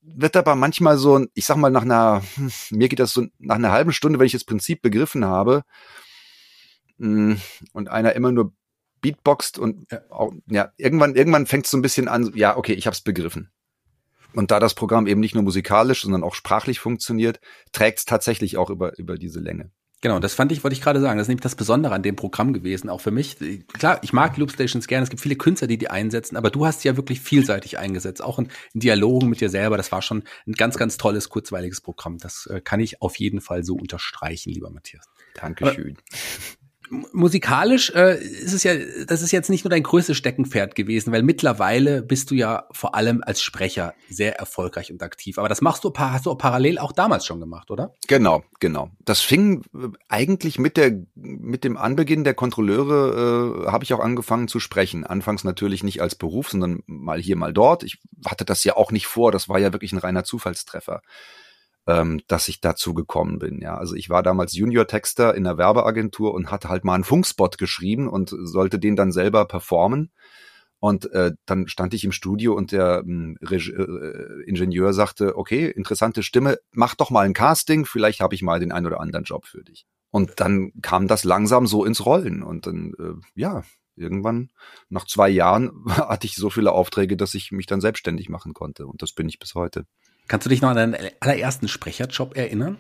wird 0.00 0.37
aber 0.37 0.54
manchmal 0.54 0.97
so, 0.97 1.26
ich 1.35 1.45
sag 1.45 1.57
mal, 1.57 1.71
nach 1.71 1.83
einer, 1.83 2.23
hm, 2.37 2.52
mir 2.71 2.88
geht 2.88 3.00
das 3.00 3.12
so 3.12 3.26
nach 3.38 3.57
einer 3.57 3.73
halben 3.73 3.93
Stunde, 3.93 4.21
wenn 4.21 4.26
ich 4.26 4.33
das 4.33 4.45
Prinzip 4.45 4.81
begriffen 4.81 5.25
habe, 5.25 5.64
hm, 6.99 7.40
und 7.73 7.88
einer 7.88 8.12
immer 8.12 8.31
nur 8.31 8.52
beatboxt 9.04 9.58
und 9.58 9.87
ja, 9.92 10.00
auch, 10.11 10.32
ja 10.49 10.73
irgendwann, 10.78 11.14
irgendwann 11.14 11.46
fängt 11.46 11.66
es 11.66 11.70
so 11.70 11.76
ein 11.76 11.82
bisschen 11.82 12.08
an, 12.08 12.32
ja, 12.34 12.56
okay, 12.56 12.73
ich 12.73 12.87
habe 12.87 12.94
es 12.94 13.02
begriffen. 13.02 13.50
Und 14.32 14.50
da 14.50 14.58
das 14.58 14.75
Programm 14.75 15.06
eben 15.06 15.20
nicht 15.20 15.34
nur 15.34 15.44
musikalisch, 15.44 16.02
sondern 16.02 16.25
auch 16.25 16.34
sprachlich 16.34 16.80
funktioniert, 16.80 17.40
trägt 17.73 17.99
es 17.99 18.04
tatsächlich 18.04 18.56
auch 18.56 18.70
über, 18.70 18.99
über 18.99 19.16
diese 19.16 19.38
Länge. 19.38 19.70
Genau, 20.00 20.18
das 20.18 20.34
fand 20.34 20.52
ich, 20.52 20.62
wollte 20.62 20.75
ich 20.75 20.82
gerade 20.82 21.00
sagen. 21.00 21.16
Das 21.16 21.25
ist 21.25 21.28
nämlich 21.28 21.42
das 21.42 21.54
Besondere 21.54 21.94
an 21.94 22.02
dem 22.02 22.14
Programm 22.16 22.52
gewesen, 22.52 22.90
auch 22.90 23.00
für 23.00 23.11
mich. 23.11 23.38
Klar, 23.78 24.00
ich 24.02 24.12
mag 24.12 24.37
Loopstations 24.37 24.87
gerne. 24.87 25.04
Es 25.04 25.08
gibt 25.08 25.23
viele 25.23 25.37
Künstler, 25.37 25.66
die 25.66 25.78
die 25.78 25.88
einsetzen, 25.88 26.37
aber 26.37 26.50
du 26.50 26.66
hast 26.66 26.82
sie 26.82 26.88
ja 26.88 26.96
wirklich 26.99 27.20
vielseitig 27.20 27.78
eingesetzt, 27.78 28.23
auch 28.23 28.38
in, 28.38 28.49
in 28.75 28.80
Dialogen 28.80 29.30
mit 29.30 29.40
dir 29.40 29.49
selber. 29.49 29.78
Das 29.78 29.92
war 29.92 30.02
schon 30.02 30.25
ein 30.46 30.52
ganz, 30.52 30.76
ganz 30.76 30.99
tolles, 30.99 31.30
kurzweiliges 31.30 31.80
Programm. 31.80 32.18
Das 32.18 32.46
äh, 32.46 32.61
kann 32.61 32.80
ich 32.80 33.00
auf 33.00 33.16
jeden 33.16 33.40
Fall 33.40 33.64
so 33.64 33.76
unterstreichen, 33.76 34.52
lieber 34.52 34.68
Matthias. 34.68 35.06
Dankeschön. 35.37 35.96
Aber, 35.96 36.63
musikalisch 37.12 37.90
äh, 37.90 38.18
ist 38.18 38.52
es 38.52 38.62
ja, 38.62 38.74
das 39.06 39.22
ist 39.22 39.32
jetzt 39.32 39.50
nicht 39.50 39.64
nur 39.64 39.70
dein 39.70 39.82
größtes 39.82 40.16
Steckenpferd 40.16 40.74
gewesen, 40.74 41.12
weil 41.12 41.22
mittlerweile 41.22 42.02
bist 42.02 42.30
du 42.30 42.34
ja 42.34 42.66
vor 42.70 42.94
allem 42.94 43.22
als 43.24 43.42
Sprecher 43.42 43.94
sehr 44.08 44.38
erfolgreich 44.38 44.90
und 44.92 45.02
aktiv. 45.02 45.38
Aber 45.38 45.48
das 45.48 45.60
machst 45.60 45.84
du, 45.84 45.92
hast 45.96 46.26
du 46.26 46.34
parallel 46.34 46.78
auch 46.78 46.92
damals 46.92 47.26
schon 47.26 47.40
gemacht, 47.40 47.70
oder? 47.70 47.94
Genau, 48.06 48.42
genau. 48.60 48.90
Das 49.04 49.20
fing 49.20 49.62
äh, 49.74 49.88
eigentlich 50.08 50.58
mit 50.58 50.76
der, 50.76 50.92
mit 51.14 51.64
dem 51.64 51.76
Anbeginn 51.76 52.24
der 52.24 52.34
Kontrolleure 52.34 53.66
äh, 53.66 53.70
habe 53.70 53.84
ich 53.84 53.92
auch 53.94 54.00
angefangen 54.00 54.48
zu 54.48 54.60
sprechen. 54.60 55.04
Anfangs 55.04 55.44
natürlich 55.44 55.82
nicht 55.82 56.00
als 56.00 56.14
Beruf, 56.14 56.50
sondern 56.50 56.82
mal 56.86 57.20
hier, 57.20 57.36
mal 57.36 57.52
dort. 57.52 57.82
Ich 57.82 57.98
hatte 58.26 58.44
das 58.44 58.64
ja 58.64 58.76
auch 58.76 58.92
nicht 58.92 59.06
vor. 59.06 59.32
Das 59.32 59.48
war 59.48 59.58
ja 59.58 59.72
wirklich 59.72 59.92
ein 59.92 59.98
reiner 59.98 60.24
Zufallstreffer 60.24 61.02
ähm, 61.87 62.21
dass 62.29 62.49
ich 62.49 62.61
dazu 62.61 62.95
gekommen 62.95 63.38
bin. 63.38 63.61
Ja, 63.61 63.76
also 63.76 63.95
ich 63.95 64.09
war 64.11 64.23
damals 64.23 64.55
Junior-Texter 64.55 65.35
in 65.35 65.45
der 65.45 65.59
Werbeagentur 65.59 66.33
und 66.33 66.50
hatte 66.50 66.69
halt 66.69 66.85
mal 66.85 66.95
einen 66.95 67.05
Funkspot 67.05 67.59
geschrieben 67.59 68.09
und 68.09 68.35
sollte 68.43 68.79
den 68.79 68.97
dann 68.97 69.12
selber 69.12 69.47
performen. 69.47 70.11
Und 70.81 71.11
äh, 71.12 71.33
dann 71.47 71.67
stand 71.67 71.95
ich 71.95 72.05
im 72.05 72.12
Studio 72.12 72.55
und 72.55 72.71
der 72.73 73.03
ähm, 73.07 73.38
äh, 73.41 74.43
Ingenieur 74.47 74.93
sagte, 74.93 75.37
okay, 75.38 75.67
interessante 75.71 76.23
Stimme, 76.23 76.59
mach 76.73 76.95
doch 76.95 77.11
mal 77.11 77.25
ein 77.25 77.33
Casting, 77.33 77.87
vielleicht 77.87 78.21
habe 78.21 78.35
ich 78.35 78.43
mal 78.43 78.61
den 78.61 78.71
einen 78.71 78.87
oder 78.87 79.00
anderen 79.00 79.25
Job 79.25 79.47
für 79.47 79.64
dich. 79.64 79.87
Und 80.11 80.41
dann 80.41 80.73
kam 80.83 81.09
das 81.09 81.25
langsam 81.25 81.67
so 81.67 81.85
ins 81.85 82.05
Rollen. 82.05 82.43
Und 82.43 82.67
dann, 82.67 82.93
äh, 82.99 83.14
ja, 83.35 83.62
irgendwann 83.97 84.50
nach 84.88 85.07
zwei 85.07 85.29
Jahren 85.29 85.73
hatte 85.88 86.26
ich 86.26 86.37
so 86.37 86.50
viele 86.50 86.73
Aufträge, 86.73 87.17
dass 87.17 87.35
ich 87.35 87.50
mich 87.50 87.67
dann 87.67 87.81
selbstständig 87.81 88.29
machen 88.29 88.53
konnte. 88.53 88.87
Und 88.87 89.00
das 89.03 89.12
bin 89.12 89.29
ich 89.29 89.38
bis 89.38 89.55
heute. 89.55 89.87
Kannst 90.28 90.47
du 90.47 90.50
dich 90.50 90.62
noch 90.62 90.71
an 90.71 90.76
deinen 90.76 90.97
allerersten 91.21 91.69
Sprecherjob 91.69 92.37
erinnern? 92.37 92.78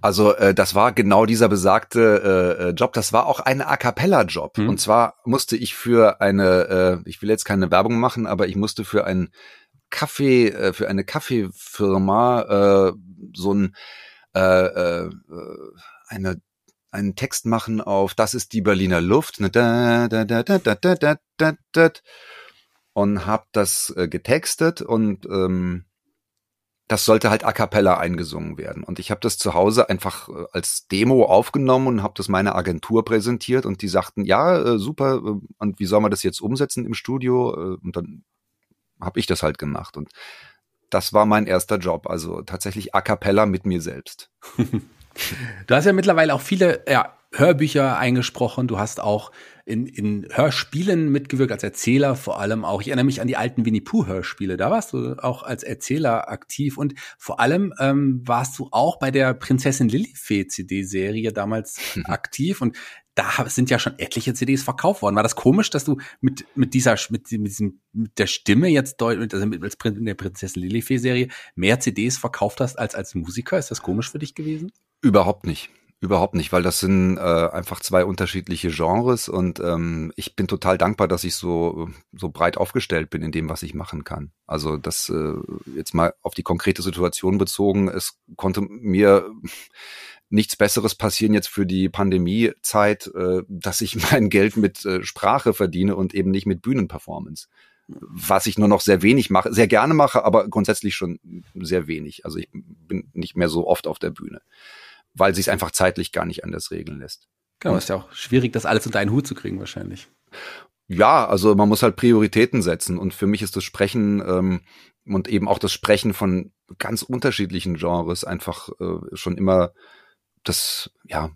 Also 0.00 0.34
äh, 0.34 0.54
das 0.54 0.74
war 0.74 0.92
genau 0.92 1.26
dieser 1.26 1.48
besagte 1.48 2.58
äh, 2.60 2.62
äh, 2.62 2.70
Job. 2.70 2.92
Das 2.92 3.12
war 3.12 3.26
auch 3.26 3.40
ein 3.40 3.62
A 3.62 3.76
cappella 3.76 4.22
Job. 4.22 4.58
Mhm. 4.58 4.68
Und 4.68 4.80
zwar 4.80 5.14
musste 5.24 5.56
ich 5.56 5.74
für 5.74 6.20
eine, 6.20 7.02
äh, 7.04 7.08
ich 7.08 7.22
will 7.22 7.30
jetzt 7.30 7.44
keine 7.44 7.70
Werbung 7.70 7.98
machen, 7.98 8.26
aber 8.26 8.48
ich 8.48 8.56
musste 8.56 8.84
für 8.84 9.04
einen 9.04 9.30
Kaffee, 9.90 10.48
äh, 10.48 10.72
für 10.72 10.88
eine 10.88 11.04
Kaffeefirma 11.04 12.88
äh, 12.88 12.92
so 13.34 13.54
ein 13.54 13.76
äh, 14.34 14.66
äh, 14.66 15.10
eine 16.08 16.40
einen 16.90 17.14
Text 17.14 17.46
machen 17.46 17.80
auf 17.80 18.14
Das 18.14 18.32
ist 18.32 18.52
die 18.52 18.62
Berliner 18.62 19.00
Luft 19.00 19.40
ne, 19.40 19.50
da, 19.50 20.08
da, 20.08 20.24
da, 20.24 20.42
da, 20.42 20.58
da, 20.58 20.94
da, 20.94 21.16
da, 21.36 21.52
da, 21.72 21.90
und 22.92 23.26
habe 23.26 23.44
das 23.52 23.92
äh, 23.96 24.08
getextet 24.08 24.80
und 24.80 25.26
ähm, 25.26 25.84
das 26.88 27.04
sollte 27.04 27.30
halt 27.30 27.44
a 27.44 27.52
cappella 27.52 27.98
eingesungen 27.98 28.58
werden. 28.58 28.84
Und 28.84 28.98
ich 28.98 29.10
habe 29.10 29.20
das 29.20 29.38
zu 29.38 29.54
Hause 29.54 29.88
einfach 29.88 30.28
äh, 30.28 30.44
als 30.52 30.86
Demo 30.86 31.24
aufgenommen 31.24 31.88
und 31.88 32.02
habe 32.02 32.14
das 32.16 32.28
meiner 32.28 32.54
Agentur 32.54 33.04
präsentiert 33.04 33.66
und 33.66 33.82
die 33.82 33.88
sagten, 33.88 34.24
ja, 34.24 34.56
äh, 34.56 34.78
super, 34.78 35.16
äh, 35.16 35.40
und 35.58 35.80
wie 35.80 35.86
soll 35.86 36.00
man 36.00 36.10
das 36.10 36.22
jetzt 36.22 36.40
umsetzen 36.40 36.84
im 36.86 36.94
Studio? 36.94 37.50
Und 37.82 37.96
dann 37.96 38.24
habe 39.00 39.18
ich 39.18 39.26
das 39.26 39.42
halt 39.42 39.58
gemacht. 39.58 39.96
Und 39.96 40.10
das 40.90 41.12
war 41.12 41.26
mein 41.26 41.46
erster 41.46 41.78
Job, 41.78 42.08
also 42.08 42.42
tatsächlich 42.42 42.94
a 42.94 43.00
cappella 43.00 43.46
mit 43.46 43.66
mir 43.66 43.80
selbst. 43.80 44.30
du 45.66 45.74
hast 45.74 45.84
ja 45.86 45.92
mittlerweile 45.92 46.34
auch 46.34 46.40
viele 46.40 46.84
ja, 46.88 47.15
Hörbücher 47.38 47.98
eingesprochen, 47.98 48.68
du 48.68 48.78
hast 48.78 49.00
auch 49.00 49.32
in, 49.64 49.86
in 49.86 50.26
Hörspielen 50.30 51.10
mitgewirkt, 51.10 51.52
als 51.52 51.62
Erzähler 51.62 52.14
vor 52.14 52.40
allem 52.40 52.64
auch. 52.64 52.80
Ich 52.80 52.88
erinnere 52.88 53.04
mich 53.04 53.20
an 53.20 53.26
die 53.26 53.36
alten 53.36 53.64
Winnie 53.66 53.80
Pooh-Hörspiele, 53.80 54.56
da 54.56 54.70
warst 54.70 54.92
du 54.92 55.14
auch 55.22 55.42
als 55.42 55.62
Erzähler 55.64 56.28
aktiv 56.28 56.78
und 56.78 56.94
vor 57.18 57.40
allem 57.40 57.74
ähm, 57.78 58.22
warst 58.24 58.58
du 58.58 58.68
auch 58.70 58.98
bei 58.98 59.10
der 59.10 59.34
Prinzessin 59.34 59.88
Lilifee 59.88 60.46
CD-Serie 60.46 61.32
damals 61.32 61.80
aktiv 62.04 62.60
und 62.60 62.76
da 63.16 63.48
sind 63.48 63.70
ja 63.70 63.78
schon 63.78 63.98
etliche 63.98 64.34
CDs 64.34 64.62
verkauft 64.62 65.00
worden. 65.00 65.16
War 65.16 65.22
das 65.22 65.36
komisch, 65.36 65.70
dass 65.70 65.84
du 65.84 65.96
mit, 66.20 66.44
mit 66.54 66.74
dieser, 66.74 66.96
mit, 67.08 67.32
mit 67.32 67.46
diesem, 67.46 67.80
mit 67.92 68.18
der 68.18 68.26
Stimme 68.26 68.68
jetzt 68.68 69.00
deutlich, 69.00 69.32
also 69.32 69.46
mit, 69.46 69.62
mit 69.62 70.06
der 70.06 70.14
Prinzessin 70.14 70.62
Lilifee-Serie 70.62 71.28
mehr 71.54 71.80
CDs 71.80 72.18
verkauft 72.18 72.60
hast 72.60 72.78
als 72.78 72.94
als 72.94 73.14
Musiker? 73.14 73.58
Ist 73.58 73.70
das 73.70 73.80
komisch 73.80 74.10
für 74.10 74.18
dich 74.18 74.34
gewesen? 74.34 74.70
Überhaupt 75.00 75.46
nicht. 75.46 75.70
Überhaupt 75.98 76.34
nicht, 76.34 76.52
weil 76.52 76.62
das 76.62 76.78
sind 76.78 77.16
äh, 77.16 77.20
einfach 77.20 77.80
zwei 77.80 78.04
unterschiedliche 78.04 78.68
Genres 78.68 79.30
und 79.30 79.60
ähm, 79.60 80.12
ich 80.14 80.36
bin 80.36 80.46
total 80.46 80.76
dankbar, 80.76 81.08
dass 81.08 81.24
ich 81.24 81.34
so 81.36 81.88
so 82.12 82.28
breit 82.28 82.58
aufgestellt 82.58 83.08
bin 83.08 83.22
in 83.22 83.32
dem, 83.32 83.48
was 83.48 83.62
ich 83.62 83.72
machen 83.72 84.04
kann. 84.04 84.30
Also 84.46 84.76
das 84.76 85.08
äh, 85.08 85.32
jetzt 85.74 85.94
mal 85.94 86.12
auf 86.20 86.34
die 86.34 86.42
konkrete 86.42 86.82
Situation 86.82 87.38
bezogen, 87.38 87.88
es 87.88 88.18
konnte 88.36 88.60
mir 88.60 89.30
nichts 90.28 90.54
Besseres 90.56 90.94
passieren 90.94 91.32
jetzt 91.32 91.48
für 91.48 91.64
die 91.64 91.88
Pandemiezeit, 91.88 93.06
äh, 93.14 93.42
dass 93.48 93.80
ich 93.80 93.96
mein 94.12 94.28
Geld 94.28 94.58
mit 94.58 94.84
äh, 94.84 95.02
Sprache 95.02 95.54
verdiene 95.54 95.96
und 95.96 96.12
eben 96.12 96.30
nicht 96.30 96.44
mit 96.44 96.60
Bühnenperformance. 96.60 97.48
Was 97.88 98.46
ich 98.46 98.58
nur 98.58 98.68
noch 98.68 98.82
sehr 98.82 99.00
wenig 99.00 99.30
mache, 99.30 99.54
sehr 99.54 99.68
gerne 99.68 99.94
mache, 99.94 100.24
aber 100.24 100.46
grundsätzlich 100.48 100.94
schon 100.94 101.20
sehr 101.54 101.86
wenig. 101.86 102.26
Also 102.26 102.38
ich 102.38 102.50
bin 102.52 103.08
nicht 103.14 103.36
mehr 103.36 103.48
so 103.48 103.66
oft 103.66 103.86
auf 103.86 103.98
der 103.98 104.10
Bühne 104.10 104.42
weil 105.16 105.34
sich 105.34 105.50
einfach 105.50 105.70
zeitlich 105.70 106.12
gar 106.12 106.24
nicht 106.26 106.44
anders 106.44 106.70
regeln 106.70 107.00
lässt. 107.00 107.28
Genau, 107.60 107.76
ist 107.76 107.88
ja 107.88 107.96
auch 107.96 108.12
schwierig, 108.12 108.52
das 108.52 108.66
alles 108.66 108.86
unter 108.86 108.98
einen 108.98 109.10
Hut 109.10 109.26
zu 109.26 109.34
kriegen 109.34 109.58
wahrscheinlich. 109.58 110.08
Ja, 110.88 111.26
also 111.26 111.54
man 111.54 111.68
muss 111.68 111.82
halt 111.82 111.96
Prioritäten 111.96 112.62
setzen 112.62 112.98
und 112.98 113.14
für 113.14 113.26
mich 113.26 113.42
ist 113.42 113.56
das 113.56 113.64
Sprechen 113.64 114.20
ähm, 114.20 114.60
und 115.06 115.28
eben 115.28 115.48
auch 115.48 115.58
das 115.58 115.72
Sprechen 115.72 116.14
von 116.14 116.52
ganz 116.78 117.02
unterschiedlichen 117.02 117.76
Genres 117.76 118.24
einfach 118.24 118.68
äh, 118.78 119.16
schon 119.16 119.36
immer 119.36 119.72
das, 120.44 120.90
ja, 121.04 121.30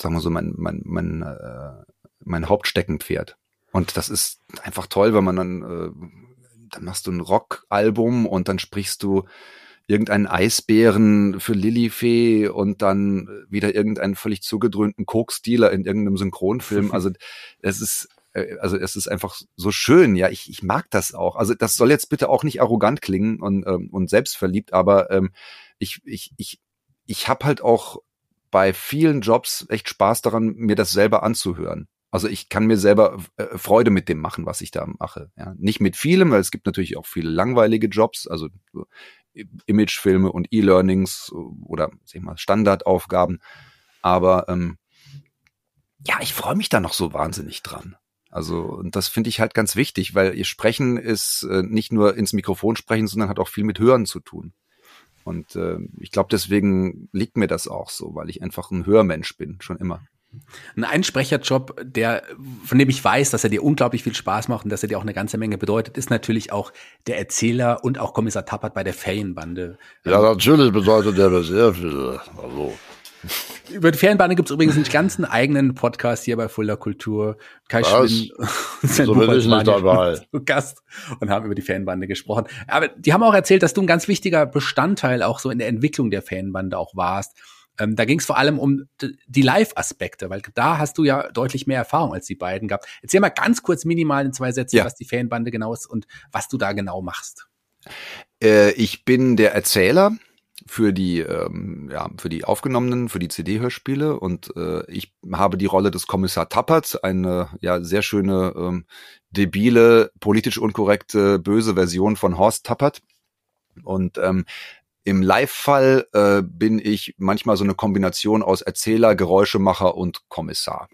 sagen 0.00 0.14
wir 0.14 0.20
so, 0.20 0.30
mein, 0.30 0.54
mein, 0.56 0.82
mein, 0.84 1.22
äh, 1.22 1.84
mein 2.20 2.48
Hauptsteckenpferd. 2.48 3.36
Und 3.72 3.96
das 3.96 4.08
ist 4.08 4.40
einfach 4.62 4.86
toll, 4.86 5.14
wenn 5.14 5.24
man 5.24 5.36
dann, 5.36 5.62
äh, 5.62 5.90
dann 6.70 6.84
machst 6.84 7.06
du 7.06 7.12
ein 7.12 7.20
Rockalbum 7.20 8.26
und 8.26 8.48
dann 8.48 8.58
sprichst 8.58 9.02
du 9.02 9.24
irgendeinen 9.90 10.26
Eisbären 10.26 11.40
für 11.40 11.52
Lilifee 11.52 12.48
und 12.48 12.82
dann 12.82 13.28
wieder 13.48 13.74
irgendeinen 13.74 14.14
völlig 14.14 14.42
zugedröhnten 14.42 15.06
Coke-Stealer 15.06 15.72
in 15.72 15.84
irgendeinem 15.84 16.16
Synchronfilm. 16.16 16.90
Also 17.00 17.10
es 17.60 17.80
ist 17.80 18.08
äh, 18.32 18.56
also 18.60 18.76
es 18.76 18.96
ist 18.96 19.08
einfach 19.08 19.40
so 19.56 19.70
schön, 19.70 20.16
ja, 20.16 20.28
ich, 20.28 20.48
ich 20.50 20.62
mag 20.62 20.86
das 20.90 21.14
auch. 21.14 21.36
Also 21.36 21.54
das 21.54 21.74
soll 21.74 21.90
jetzt 21.90 22.08
bitte 22.08 22.28
auch 22.28 22.44
nicht 22.44 22.60
arrogant 22.60 23.02
klingen 23.02 23.40
und, 23.40 23.66
ähm, 23.66 23.88
und 23.90 24.10
selbstverliebt, 24.10 24.72
aber 24.72 25.10
ähm, 25.10 25.30
ich, 25.78 26.00
ich, 26.04 26.32
ich, 26.36 26.60
ich 27.06 27.28
habe 27.28 27.44
halt 27.44 27.62
auch 27.62 27.98
bei 28.50 28.72
vielen 28.72 29.20
Jobs 29.20 29.66
echt 29.68 29.88
Spaß 29.88 30.22
daran, 30.22 30.54
mir 30.56 30.76
das 30.76 30.90
selber 30.90 31.22
anzuhören. 31.22 31.88
Also 32.12 32.26
ich 32.26 32.48
kann 32.48 32.66
mir 32.66 32.76
selber 32.76 33.18
äh, 33.36 33.56
Freude 33.56 33.90
mit 33.90 34.08
dem 34.08 34.18
machen, 34.18 34.44
was 34.44 34.60
ich 34.60 34.72
da 34.72 34.86
mache. 34.98 35.30
Ja. 35.36 35.54
Nicht 35.58 35.80
mit 35.80 35.96
vielem, 35.96 36.32
weil 36.32 36.40
es 36.40 36.50
gibt 36.50 36.66
natürlich 36.66 36.96
auch 36.96 37.06
viele 37.06 37.30
langweilige 37.30 37.86
Jobs. 37.86 38.26
Also 38.26 38.48
Imagefilme 39.66 40.30
und 40.30 40.48
E-Learnings 40.50 41.32
oder 41.32 41.90
sag 42.04 42.16
ich 42.16 42.22
mal, 42.22 42.38
Standardaufgaben. 42.38 43.40
Aber 44.02 44.48
ähm, 44.48 44.78
ja, 46.06 46.18
ich 46.20 46.32
freue 46.32 46.56
mich 46.56 46.68
da 46.68 46.80
noch 46.80 46.92
so 46.92 47.12
wahnsinnig 47.12 47.62
dran. 47.62 47.96
Also, 48.30 48.62
und 48.62 48.94
das 48.94 49.08
finde 49.08 49.28
ich 49.28 49.40
halt 49.40 49.54
ganz 49.54 49.74
wichtig, 49.74 50.14
weil 50.14 50.36
ihr 50.36 50.44
Sprechen 50.44 50.96
ist 50.96 51.42
äh, 51.42 51.62
nicht 51.62 51.92
nur 51.92 52.16
ins 52.16 52.32
Mikrofon 52.32 52.76
sprechen, 52.76 53.08
sondern 53.08 53.28
hat 53.28 53.40
auch 53.40 53.48
viel 53.48 53.64
mit 53.64 53.78
Hören 53.80 54.06
zu 54.06 54.20
tun. 54.20 54.52
Und 55.24 55.56
äh, 55.56 55.78
ich 55.98 56.10
glaube, 56.10 56.28
deswegen 56.30 57.08
liegt 57.12 57.36
mir 57.36 57.48
das 57.48 57.68
auch 57.68 57.90
so, 57.90 58.14
weil 58.14 58.30
ich 58.30 58.42
einfach 58.42 58.70
ein 58.70 58.86
Hörmensch 58.86 59.36
bin, 59.36 59.58
schon 59.60 59.78
immer. 59.78 60.02
Ein 60.76 60.84
Einsprecherjob, 60.84 61.80
der, 61.82 62.22
von 62.64 62.78
dem 62.78 62.88
ich 62.88 63.02
weiß, 63.02 63.30
dass 63.30 63.42
er 63.42 63.50
dir 63.50 63.64
unglaublich 63.64 64.04
viel 64.04 64.14
Spaß 64.14 64.48
macht 64.48 64.64
und 64.64 64.70
dass 64.70 64.82
er 64.82 64.88
dir 64.88 64.98
auch 64.98 65.02
eine 65.02 65.14
ganze 65.14 65.38
Menge 65.38 65.58
bedeutet, 65.58 65.98
ist 65.98 66.10
natürlich 66.10 66.52
auch 66.52 66.72
der 67.06 67.18
Erzähler 67.18 67.82
und 67.82 67.98
auch 67.98 68.14
Kommissar 68.14 68.46
Tappert 68.46 68.74
bei 68.74 68.84
der 68.84 68.94
Ferienbande. 68.94 69.78
Ja, 70.04 70.22
natürlich 70.22 70.72
bedeutet 70.72 71.18
er 71.18 71.30
mir 71.30 71.42
sehr 71.42 71.74
viel. 71.74 72.20
Also. 72.40 72.72
Über 73.70 73.90
die 73.90 73.98
Ferienbande 73.98 74.34
gibt 74.34 74.48
es 74.48 74.54
übrigens 74.54 74.76
einen 74.76 74.84
ganzen 74.84 75.24
eigenen 75.24 75.74
Podcast 75.74 76.24
hier 76.24 76.36
bei 76.36 76.48
Fuller 76.48 76.76
Kultur. 76.76 77.36
Kai 77.68 77.82
Was? 77.82 78.10
Schwinn 78.10 79.06
so 79.06 79.14
bin 79.14 79.30
ich 79.32 79.46
nicht 79.46 79.66
dabei. 79.66 80.20
Gast 80.44 80.82
und 81.20 81.28
haben 81.28 81.44
über 81.44 81.54
die 81.54 81.62
Fanbande 81.62 82.06
gesprochen. 82.06 82.46
Aber 82.66 82.88
die 82.88 83.12
haben 83.12 83.22
auch 83.22 83.34
erzählt, 83.34 83.62
dass 83.62 83.74
du 83.74 83.82
ein 83.82 83.86
ganz 83.86 84.08
wichtiger 84.08 84.46
Bestandteil 84.46 85.22
auch 85.22 85.38
so 85.38 85.50
in 85.50 85.58
der 85.58 85.68
Entwicklung 85.68 86.10
der 86.10 86.22
Fanbande 86.22 86.78
auch 86.78 86.96
warst. 86.96 87.36
Ähm, 87.80 87.96
da 87.96 88.04
ging 88.04 88.18
es 88.18 88.26
vor 88.26 88.36
allem 88.36 88.58
um 88.58 88.84
die 89.26 89.42
Live-Aspekte, 89.42 90.30
weil 90.30 90.42
da 90.54 90.78
hast 90.78 90.98
du 90.98 91.04
ja 91.04 91.30
deutlich 91.32 91.66
mehr 91.66 91.78
Erfahrung 91.78 92.12
als 92.12 92.26
die 92.26 92.34
beiden 92.34 92.68
gehabt. 92.68 92.86
Erzähl 93.02 93.20
mal 93.20 93.30
ganz 93.30 93.62
kurz 93.62 93.84
minimal 93.84 94.26
in 94.26 94.32
zwei 94.32 94.52
Sätzen, 94.52 94.76
ja. 94.76 94.84
was 94.84 94.94
die 94.94 95.06
Fanbande 95.06 95.50
genau 95.50 95.72
ist 95.72 95.86
und 95.86 96.06
was 96.30 96.48
du 96.48 96.58
da 96.58 96.72
genau 96.72 97.00
machst. 97.00 97.48
Äh, 98.42 98.72
ich 98.72 99.04
bin 99.04 99.36
der 99.36 99.54
Erzähler 99.54 100.12
für 100.66 100.92
die 100.92 101.20
ähm, 101.20 101.88
ja 101.90 102.10
für 102.18 102.28
die 102.28 102.44
aufgenommenen 102.44 103.08
für 103.08 103.18
die 103.18 103.28
CD-Hörspiele 103.28 104.20
und 104.20 104.54
äh, 104.56 104.84
ich 104.90 105.14
habe 105.32 105.56
die 105.56 105.66
Rolle 105.66 105.90
des 105.90 106.06
Kommissar 106.06 106.50
Tappert 106.50 107.02
eine 107.02 107.48
ja 107.60 107.82
sehr 107.82 108.02
schöne 108.02 108.52
ähm, 108.54 108.84
debile 109.30 110.10
politisch 110.20 110.58
unkorrekte 110.58 111.38
böse 111.38 111.74
Version 111.74 112.16
von 112.16 112.36
Horst 112.36 112.66
Tappert 112.66 113.00
und 113.84 114.18
ähm, 114.18 114.44
im 115.04 115.22
Live-Fall 115.22 116.06
äh, 116.12 116.42
bin 116.42 116.78
ich 116.78 117.14
manchmal 117.18 117.56
so 117.56 117.64
eine 117.64 117.74
Kombination 117.74 118.42
aus 118.42 118.62
Erzähler, 118.62 119.14
Geräuschemacher 119.14 119.94
und 119.94 120.28
Kommissar. 120.28 120.88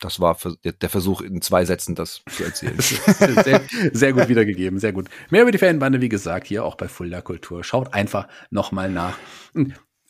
Das 0.00 0.18
war 0.18 0.36
der 0.64 0.88
Versuch, 0.90 1.20
in 1.20 1.42
zwei 1.42 1.64
Sätzen 1.64 1.94
das 1.94 2.22
zu 2.28 2.42
erzählen. 2.42 2.76
sehr, 2.80 3.62
sehr, 3.92 4.12
gut 4.12 4.28
wiedergegeben, 4.28 4.80
sehr 4.80 4.92
gut. 4.92 5.08
Mehr 5.30 5.42
über 5.42 5.52
die 5.52 5.58
Fanbande, 5.58 6.00
wie 6.00 6.08
gesagt, 6.08 6.48
hier 6.48 6.64
auch 6.64 6.74
bei 6.74 6.88
Fulda 6.88 7.20
Kultur. 7.20 7.62
Schaut 7.62 7.94
einfach 7.94 8.26
nochmal 8.50 8.90
nach. 8.90 9.16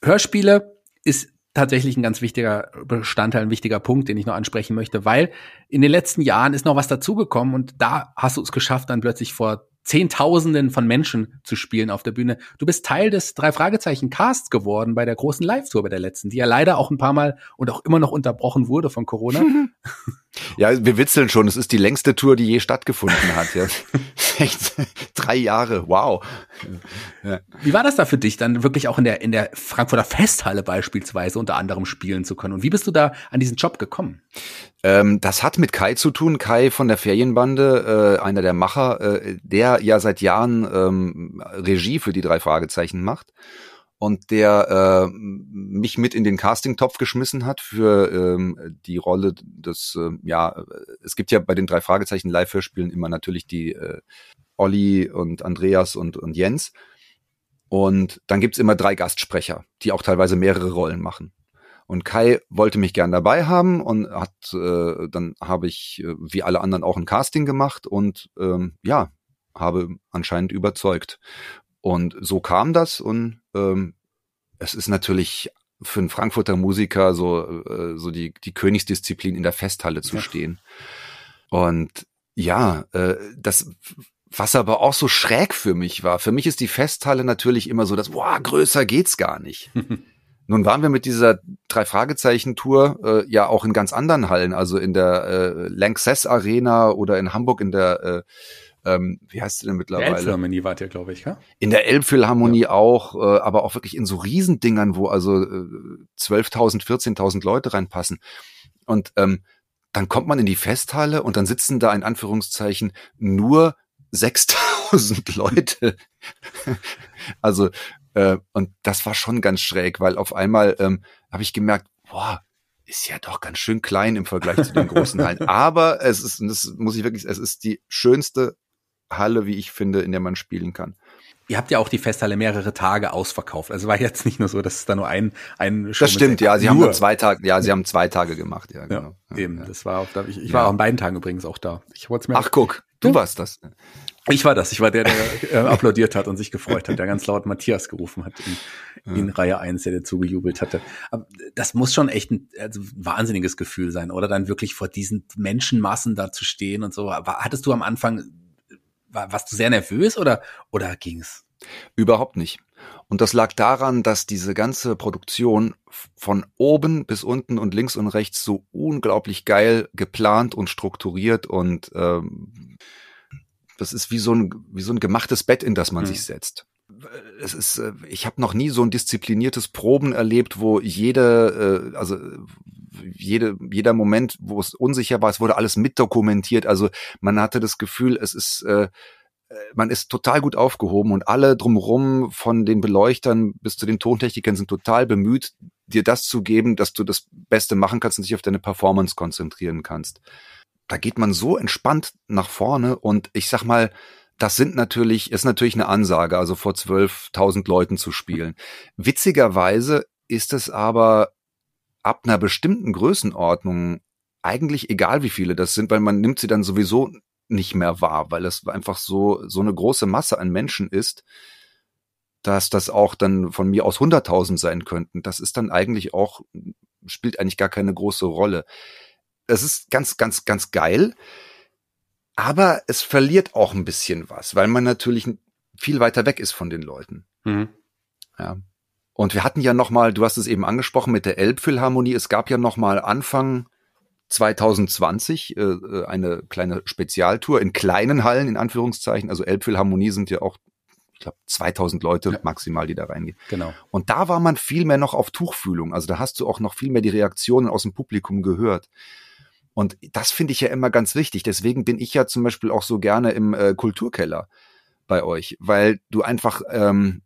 Hörspiele 0.02 0.78
ist 1.04 1.28
tatsächlich 1.52 1.98
ein 1.98 2.02
ganz 2.02 2.22
wichtiger 2.22 2.70
Bestandteil, 2.86 3.42
ein 3.42 3.50
wichtiger 3.50 3.80
Punkt, 3.80 4.08
den 4.08 4.16
ich 4.16 4.24
noch 4.24 4.34
ansprechen 4.34 4.74
möchte, 4.74 5.04
weil 5.04 5.30
in 5.68 5.82
den 5.82 5.90
letzten 5.90 6.22
Jahren 6.22 6.54
ist 6.54 6.64
noch 6.64 6.76
was 6.76 6.88
dazugekommen 6.88 7.54
und 7.54 7.74
da 7.78 8.14
hast 8.16 8.38
du 8.38 8.42
es 8.42 8.52
geschafft, 8.52 8.88
dann 8.88 9.02
plötzlich 9.02 9.34
vor 9.34 9.68
Zehntausenden 9.84 10.70
von 10.70 10.86
Menschen 10.86 11.40
zu 11.44 11.56
spielen 11.56 11.90
auf 11.90 12.02
der 12.02 12.12
Bühne. 12.12 12.38
Du 12.58 12.66
bist 12.66 12.84
Teil 12.84 13.10
des 13.10 13.34
drei 13.34 13.52
Fragezeichen 13.52 14.10
Casts 14.10 14.50
geworden 14.50 14.94
bei 14.94 15.04
der 15.04 15.16
großen 15.16 15.44
Live-Tour 15.44 15.82
bei 15.82 15.88
der 15.88 15.98
letzten, 15.98 16.30
die 16.30 16.36
ja 16.36 16.46
leider 16.46 16.78
auch 16.78 16.90
ein 16.90 16.98
paar 16.98 17.12
Mal 17.12 17.38
und 17.56 17.70
auch 17.70 17.84
immer 17.84 17.98
noch 17.98 18.12
unterbrochen 18.12 18.68
wurde 18.68 18.90
von 18.90 19.06
Corona. 19.06 19.42
Ja, 20.56 20.84
wir 20.84 20.96
witzeln 20.96 21.28
schon. 21.28 21.46
Es 21.46 21.56
ist 21.56 21.72
die 21.72 21.78
längste 21.78 22.14
Tour, 22.14 22.36
die 22.36 22.46
je 22.46 22.60
stattgefunden 22.60 23.36
hat. 23.36 23.54
Ja. 23.54 23.66
drei 25.14 25.36
Jahre. 25.36 25.88
Wow. 25.88 26.24
Ja. 27.22 27.40
Wie 27.60 27.72
war 27.72 27.82
das 27.82 27.96
da 27.96 28.06
für 28.06 28.18
dich, 28.18 28.38
dann 28.38 28.62
wirklich 28.62 28.88
auch 28.88 28.98
in 28.98 29.04
der 29.04 29.20
in 29.20 29.30
der 29.30 29.50
Frankfurter 29.52 30.04
Festhalle 30.04 30.62
beispielsweise 30.62 31.38
unter 31.38 31.56
anderem 31.56 31.84
spielen 31.84 32.24
zu 32.24 32.34
können? 32.34 32.54
Und 32.54 32.62
wie 32.62 32.70
bist 32.70 32.86
du 32.86 32.90
da 32.90 33.12
an 33.30 33.40
diesen 33.40 33.56
Job 33.56 33.78
gekommen? 33.78 34.22
Ähm, 34.82 35.20
das 35.20 35.42
hat 35.42 35.58
mit 35.58 35.72
Kai 35.72 35.94
zu 35.94 36.10
tun. 36.10 36.38
Kai 36.38 36.70
von 36.70 36.88
der 36.88 36.96
Ferienbande, 36.96 38.18
äh, 38.18 38.22
einer 38.22 38.42
der 38.42 38.52
Macher, 38.52 39.00
äh, 39.00 39.36
der 39.42 39.71
ja 39.80 40.00
seit 40.00 40.20
Jahren 40.20 40.68
ähm, 40.72 41.42
Regie 41.44 41.98
für 41.98 42.12
die 42.12 42.20
drei 42.20 42.40
Fragezeichen 42.40 43.02
macht. 43.02 43.32
und 44.02 44.32
der 44.32 45.06
äh, 45.06 45.12
mich 45.12 45.96
mit 45.96 46.16
in 46.16 46.24
den 46.24 46.36
Casting-Topf 46.36 46.98
geschmissen 46.98 47.46
hat 47.46 47.60
für 47.60 48.10
ähm, 48.10 48.76
die 48.84 48.96
Rolle 48.96 49.32
des, 49.42 49.96
äh, 49.96 50.10
ja, 50.24 50.64
es 51.04 51.14
gibt 51.14 51.30
ja 51.30 51.38
bei 51.38 51.54
den 51.54 51.68
drei 51.68 51.80
Fragezeichen 51.80 52.28
Live-Hörspielen 52.28 52.90
immer 52.90 53.08
natürlich 53.08 53.46
die 53.46 53.74
äh, 53.74 54.00
Olli 54.56 55.08
und 55.08 55.44
Andreas 55.44 55.94
und, 55.94 56.16
und 56.16 56.36
Jens. 56.36 56.72
Und 57.68 58.20
dann 58.26 58.40
gibt's 58.40 58.58
immer 58.58 58.74
drei 58.74 58.96
Gastsprecher, 58.96 59.64
die 59.82 59.92
auch 59.92 60.02
teilweise 60.02 60.34
mehrere 60.34 60.72
Rollen 60.72 61.00
machen. 61.00 61.32
Und 61.86 62.04
Kai 62.04 62.40
wollte 62.50 62.78
mich 62.78 62.94
gern 62.94 63.12
dabei 63.12 63.44
haben 63.44 63.80
und 63.80 64.10
hat, 64.10 64.34
äh, 64.52 65.08
dann 65.10 65.34
habe 65.40 65.68
ich 65.68 66.02
äh, 66.02 66.14
wie 66.18 66.42
alle 66.42 66.60
anderen 66.60 66.82
auch 66.82 66.96
ein 66.96 67.06
Casting 67.06 67.46
gemacht 67.46 67.86
und 67.86 68.30
ähm, 68.36 68.78
ja, 68.82 69.12
habe 69.54 69.88
anscheinend 70.10 70.52
überzeugt. 70.52 71.18
Und 71.80 72.16
so 72.20 72.40
kam 72.40 72.72
das 72.72 73.00
und 73.00 73.40
ähm, 73.54 73.94
es 74.58 74.74
ist 74.74 74.88
natürlich 74.88 75.50
für 75.82 76.00
einen 76.00 76.10
Frankfurter 76.10 76.56
Musiker 76.56 77.14
so, 77.14 77.64
äh, 77.64 77.98
so 77.98 78.10
die, 78.10 78.32
die 78.44 78.54
Königsdisziplin 78.54 79.34
in 79.34 79.42
der 79.42 79.52
Festhalle 79.52 80.00
zu 80.00 80.16
ja. 80.16 80.22
stehen. 80.22 80.60
Und 81.50 82.06
ja, 82.34 82.84
äh, 82.92 83.16
das 83.36 83.68
was 84.38 84.56
aber 84.56 84.80
auch 84.80 84.94
so 84.94 85.08
schräg 85.08 85.54
für 85.54 85.74
mich 85.74 86.04
war. 86.04 86.18
Für 86.18 86.32
mich 86.32 86.46
ist 86.46 86.60
die 86.60 86.68
Festhalle 86.68 87.24
natürlich 87.24 87.68
immer 87.68 87.86
so, 87.86 87.96
dass, 87.96 88.10
boah, 88.10 88.38
größer 88.40 88.86
geht's 88.86 89.16
gar 89.16 89.40
nicht. 89.40 89.70
Nun 90.46 90.64
waren 90.64 90.82
wir 90.82 90.88
mit 90.88 91.04
dieser 91.04 91.38
drei 91.68 91.84
Fragezeichen 91.84 92.56
Tour 92.56 92.98
äh, 93.04 93.30
ja 93.30 93.46
auch 93.46 93.64
in 93.64 93.72
ganz 93.72 93.92
anderen 93.92 94.28
Hallen, 94.28 94.52
also 94.52 94.76
in 94.76 94.92
der 94.92 95.24
äh, 95.24 95.68
Lanxess 95.68 96.26
Arena 96.26 96.90
oder 96.90 97.18
in 97.18 97.32
Hamburg 97.32 97.60
in 97.60 97.72
der 97.72 98.02
äh, 98.02 98.22
ähm, 98.84 99.20
wie 99.28 99.40
heißt 99.40 99.60
sie 99.60 99.66
denn 99.66 99.76
mittlerweile? 99.76 100.16
Elbphilharmonie 100.16 100.64
wart 100.64 100.80
ihr, 100.80 100.88
glaube 100.88 101.12
ich, 101.12 101.24
ja? 101.24 101.38
In 101.58 101.70
der 101.70 101.86
Elbphilharmonie 101.86 102.62
ja. 102.62 102.70
auch, 102.70 103.14
äh, 103.14 103.38
aber 103.40 103.64
auch 103.64 103.74
wirklich 103.74 103.96
in 103.96 104.06
so 104.06 104.16
Riesendingern, 104.16 104.96
wo 104.96 105.06
also 105.06 105.42
äh, 105.42 105.68
12.000, 106.18 106.84
14.000 106.84 107.44
Leute 107.44 107.72
reinpassen. 107.72 108.18
Und 108.86 109.12
ähm, 109.16 109.44
dann 109.92 110.08
kommt 110.08 110.26
man 110.26 110.38
in 110.38 110.46
die 110.46 110.56
Festhalle 110.56 111.22
und 111.22 111.36
dann 111.36 111.46
sitzen 111.46 111.78
da 111.78 111.92
in 111.92 112.02
Anführungszeichen 112.02 112.92
nur 113.18 113.76
6000 114.10 115.36
Leute. 115.36 115.96
also, 117.40 117.70
äh, 118.14 118.38
und 118.52 118.70
das 118.82 119.06
war 119.06 119.14
schon 119.14 119.40
ganz 119.40 119.60
schräg, 119.60 120.00
weil 120.00 120.18
auf 120.18 120.34
einmal 120.34 120.76
ähm, 120.78 121.04
habe 121.30 121.42
ich 121.42 121.52
gemerkt, 121.52 121.86
boah, 122.10 122.42
ist 122.84 123.08
ja 123.08 123.18
doch 123.18 123.40
ganz 123.40 123.58
schön 123.58 123.80
klein 123.80 124.16
im 124.16 124.26
Vergleich 124.26 124.66
zu 124.66 124.72
den 124.72 124.88
großen 124.88 125.22
Hallen. 125.22 125.40
Aber 125.48 126.02
es 126.02 126.22
ist, 126.22 126.40
und 126.40 126.48
das 126.48 126.72
muss 126.76 126.96
ich 126.96 127.04
wirklich, 127.04 127.24
es 127.24 127.38
ist 127.38 127.64
die 127.64 127.80
schönste 127.88 128.56
Halle, 129.18 129.46
wie 129.46 129.56
ich 129.56 129.72
finde, 129.72 130.00
in 130.00 130.12
der 130.12 130.20
man 130.20 130.36
spielen 130.36 130.72
kann. 130.72 130.94
Ihr 131.48 131.58
habt 131.58 131.70
ja 131.70 131.78
auch 131.78 131.88
die 131.88 131.98
Festhalle 131.98 132.36
mehrere 132.36 132.72
Tage 132.72 133.12
ausverkauft. 133.12 133.70
Also 133.72 133.88
war 133.88 134.00
jetzt 134.00 134.24
nicht 134.24 134.38
nur 134.38 134.48
so, 134.48 134.62
dass 134.62 134.76
es 134.76 134.84
da 134.86 134.94
nur 134.94 135.08
ein 135.08 135.32
ein 135.58 135.92
Show 135.92 136.04
Das 136.04 136.12
stimmt, 136.12 136.40
ja. 136.40 136.58
Sie 136.58 136.66
nur. 136.66 136.70
haben 136.70 136.80
nur 136.80 136.92
zwei 136.92 137.16
Tage, 137.16 137.46
ja, 137.46 137.60
sie 137.60 137.70
haben 137.70 137.84
zwei 137.84 138.08
Tage 138.08 138.36
gemacht, 138.36 138.72
ja, 138.72 138.86
genau. 138.86 139.16
Ja, 139.30 139.36
eben, 139.36 139.58
ja. 139.58 139.64
das 139.64 139.84
war 139.84 139.98
auch, 140.00 140.08
ich, 140.28 140.38
ich 140.38 140.52
war 140.52 140.66
auch 140.66 140.70
an 140.70 140.76
beiden 140.76 140.96
Tagen 140.96 141.16
übrigens 141.16 141.44
auch 141.44 141.58
da. 141.58 141.82
Ich 141.94 142.10
wollte 142.10 142.30
mir. 142.30 142.38
Ach 142.38 142.50
guck, 142.50 142.84
du 143.00 143.08
ja. 143.08 143.14
warst 143.14 143.38
das. 143.38 143.60
Ich 144.28 144.44
war 144.44 144.54
das. 144.54 144.70
Ich 144.70 144.80
war 144.80 144.92
der, 144.92 145.02
der 145.02 145.52
äh, 145.52 145.56
applaudiert 145.56 146.14
hat 146.14 146.28
und 146.28 146.36
sich 146.36 146.52
gefreut 146.52 146.88
hat, 146.88 146.96
der 146.96 147.06
ganz 147.06 147.26
laut 147.26 147.44
Matthias 147.44 147.88
gerufen 147.88 148.24
hat 148.24 148.34
in, 149.04 149.16
in 149.16 149.30
Reihe 149.30 149.58
1, 149.58 149.82
der 149.82 149.94
dazu 149.94 150.20
gejubelt 150.20 150.62
hatte. 150.62 150.80
Aber 151.10 151.26
das 151.56 151.74
muss 151.74 151.92
schon 151.92 152.08
echt 152.08 152.30
ein 152.30 152.48
also, 152.60 152.80
wahnsinniges 152.94 153.56
Gefühl 153.56 153.90
sein, 153.90 154.12
oder 154.12 154.28
dann 154.28 154.46
wirklich 154.46 154.74
vor 154.74 154.86
diesen 154.86 155.26
Menschenmassen 155.36 156.14
da 156.14 156.30
zu 156.30 156.44
stehen 156.44 156.84
und 156.84 156.94
so. 156.94 157.12
Hattest 157.12 157.66
du 157.66 157.72
am 157.72 157.82
Anfang, 157.82 158.22
warst 159.12 159.52
du 159.52 159.56
sehr 159.56 159.70
nervös 159.70 160.18
oder, 160.18 160.42
oder 160.70 160.96
ging's? 160.96 161.44
Überhaupt 161.94 162.36
nicht. 162.36 162.58
Und 163.08 163.20
das 163.20 163.32
lag 163.32 163.52
daran, 163.52 164.02
dass 164.02 164.26
diese 164.26 164.54
ganze 164.54 164.96
Produktion 164.96 165.74
von 166.16 166.46
oben 166.56 167.06
bis 167.06 167.22
unten 167.22 167.58
und 167.58 167.74
links 167.74 167.96
und 167.96 168.08
rechts 168.08 168.42
so 168.42 168.66
unglaublich 168.72 169.44
geil 169.44 169.88
geplant 169.94 170.54
und 170.54 170.70
strukturiert 170.70 171.46
und 171.46 171.90
ähm, 171.94 172.78
das 173.78 173.92
ist 173.92 174.10
wie 174.10 174.18
so 174.18 174.34
ein 174.34 174.52
wie 174.72 174.82
so 174.82 174.92
ein 174.92 175.00
gemachtes 175.00 175.42
Bett, 175.44 175.62
in 175.62 175.74
das 175.74 175.92
man 175.92 176.04
mhm. 176.04 176.08
sich 176.08 176.22
setzt. 176.24 176.66
Es 177.40 177.54
ist, 177.54 177.78
äh, 177.78 177.92
ich 178.08 178.26
habe 178.26 178.40
noch 178.40 178.54
nie 178.54 178.70
so 178.70 178.82
ein 178.82 178.90
diszipliniertes 178.90 179.68
Proben 179.68 180.12
erlebt, 180.12 180.60
wo 180.60 180.80
jede, 180.80 181.92
äh, 181.92 181.96
also 181.96 182.18
jede, 183.14 183.56
jeder 183.70 183.92
Moment, 183.92 184.36
wo 184.40 184.60
es 184.60 184.74
unsicher 184.74 185.20
war, 185.22 185.30
es 185.30 185.40
wurde 185.40 185.56
alles 185.56 185.76
mitdokumentiert. 185.76 186.66
Also 186.66 186.88
man 187.20 187.40
hatte 187.40 187.60
das 187.60 187.78
Gefühl, 187.78 188.18
es 188.20 188.34
ist 188.34 188.62
äh, 188.62 188.88
äh, 189.52 189.56
man 189.74 189.90
ist 189.90 190.08
total 190.08 190.40
gut 190.40 190.56
aufgehoben 190.56 191.12
und 191.12 191.28
alle 191.28 191.56
drumherum 191.56 192.30
von 192.30 192.64
den 192.64 192.80
Beleuchtern 192.80 193.54
bis 193.60 193.76
zu 193.76 193.86
den 193.86 193.98
Tontechnikern 193.98 194.56
sind 194.56 194.68
total 194.68 195.06
bemüht, 195.06 195.52
dir 195.86 196.02
das 196.02 196.22
zu 196.22 196.42
geben, 196.42 196.76
dass 196.76 196.92
du 196.92 197.04
das 197.04 197.26
Beste 197.30 197.74
machen 197.74 198.00
kannst 198.00 198.18
und 198.18 198.24
dich 198.24 198.34
auf 198.34 198.42
deine 198.42 198.58
Performance 198.58 199.14
konzentrieren 199.14 199.82
kannst. 199.82 200.20
Da 200.88 200.96
geht 200.96 201.18
man 201.18 201.32
so 201.32 201.56
entspannt 201.56 202.12
nach 202.28 202.48
vorne 202.48 202.98
und 202.98 203.30
ich 203.32 203.48
sag 203.48 203.64
mal, 203.64 203.90
das 204.42 204.56
sind 204.56 204.74
natürlich, 204.74 205.30
ist 205.30 205.44
natürlich 205.44 205.74
eine 205.74 205.86
Ansage, 205.86 206.36
also 206.36 206.56
vor 206.56 206.72
12.000 206.72 207.68
Leuten 207.68 207.96
zu 207.96 208.10
spielen. 208.10 208.56
Witzigerweise 208.96 210.06
ist 210.26 210.52
es 210.52 210.68
aber 210.68 211.28
ab 212.02 212.22
einer 212.24 212.38
bestimmten 212.38 212.92
Größenordnung 212.92 214.00
eigentlich 214.42 214.90
egal, 214.90 215.22
wie 215.22 215.30
viele 215.30 215.54
das 215.54 215.74
sind, 215.74 215.92
weil 215.92 216.00
man 216.00 216.20
nimmt 216.20 216.40
sie 216.40 216.48
dann 216.48 216.64
sowieso 216.64 217.12
nicht 217.46 217.76
mehr 217.76 218.00
wahr, 218.00 218.32
weil 218.32 218.44
es 218.44 218.66
einfach 218.66 218.98
so, 218.98 219.46
so 219.46 219.60
eine 219.60 219.72
große 219.72 220.06
Masse 220.06 220.40
an 220.40 220.50
Menschen 220.50 220.88
ist, 220.88 221.22
dass 222.42 222.68
das 222.68 222.90
auch 222.90 223.14
dann 223.14 223.52
von 223.52 223.68
mir 223.70 223.84
aus 223.84 223.98
100.000 223.98 224.58
sein 224.58 224.84
könnten. 224.84 225.22
Das 225.22 225.38
ist 225.38 225.56
dann 225.56 225.70
eigentlich 225.70 226.14
auch, 226.14 226.40
spielt 227.06 227.38
eigentlich 227.38 227.58
gar 227.58 227.68
keine 227.68 227.94
große 227.94 228.26
Rolle. 228.26 228.64
Es 229.46 229.62
ist 229.62 229.88
ganz, 229.88 230.16
ganz, 230.16 230.44
ganz 230.44 230.72
geil, 230.72 231.14
aber 232.36 232.82
es 232.86 233.02
verliert 233.02 233.54
auch 233.54 233.74
ein 233.74 233.84
bisschen 233.84 234.30
was, 234.30 234.54
weil 234.54 234.68
man 234.68 234.84
natürlich 234.84 235.28
viel 235.76 236.00
weiter 236.00 236.26
weg 236.26 236.40
ist 236.40 236.52
von 236.52 236.70
den 236.70 236.82
Leuten. 236.82 237.26
Mhm. 237.44 237.68
Ja. 238.38 238.56
Und 239.14 239.34
wir 239.34 239.44
hatten 239.44 239.60
ja 239.60 239.74
noch 239.74 239.90
mal, 239.90 240.12
du 240.12 240.24
hast 240.24 240.38
es 240.38 240.46
eben 240.46 240.64
angesprochen 240.64 241.12
mit 241.12 241.26
der 241.26 241.38
Elbphilharmonie. 241.38 242.14
Es 242.14 242.28
gab 242.28 242.50
ja 242.50 242.58
noch 242.58 242.76
mal 242.76 242.98
Anfang 242.98 243.68
2020 244.30 245.56
äh, 245.56 245.60
äh, 245.60 246.06
eine 246.06 246.42
kleine 246.48 246.82
Spezialtour 246.86 247.60
in 247.60 247.72
kleinen 247.72 248.24
Hallen, 248.24 248.48
in 248.48 248.56
Anführungszeichen. 248.56 249.28
Also 249.28 249.44
Elbphilharmonie 249.44 250.10
sind 250.10 250.30
ja 250.30 250.40
auch, 250.40 250.56
ich 251.12 251.20
glaube, 251.20 251.36
2000 251.46 252.02
Leute 252.02 252.30
ja. 252.30 252.38
maximal, 252.42 252.86
die 252.86 252.94
da 252.94 253.04
reingehen. 253.04 253.36
Genau. 253.50 253.74
Und 253.90 254.08
da 254.08 254.28
war 254.28 254.40
man 254.40 254.56
viel 254.56 254.86
mehr 254.86 254.98
noch 254.98 255.12
auf 255.12 255.30
Tuchfühlung. 255.30 255.92
Also 255.92 256.06
da 256.06 256.18
hast 256.18 256.40
du 256.40 256.48
auch 256.48 256.60
noch 256.60 256.74
viel 256.74 256.90
mehr 256.90 257.02
die 257.02 257.10
Reaktionen 257.10 257.68
aus 257.68 257.82
dem 257.82 257.92
Publikum 257.92 258.42
gehört. 258.42 258.88
Und 259.74 259.96
das 260.12 260.30
finde 260.30 260.52
ich 260.52 260.60
ja 260.60 260.68
immer 260.68 260.90
ganz 260.90 261.14
wichtig. 261.14 261.42
Deswegen 261.42 261.84
bin 261.84 261.98
ich 261.98 262.12
ja 262.14 262.26
zum 262.26 262.42
Beispiel 262.42 262.70
auch 262.70 262.82
so 262.82 262.98
gerne 262.98 263.32
im 263.32 263.54
äh, 263.54 263.74
Kulturkeller 263.74 264.48
bei 265.06 265.24
euch, 265.24 265.56
weil 265.60 266.00
du 266.10 266.22
einfach 266.22 266.62
ähm, 266.70 267.22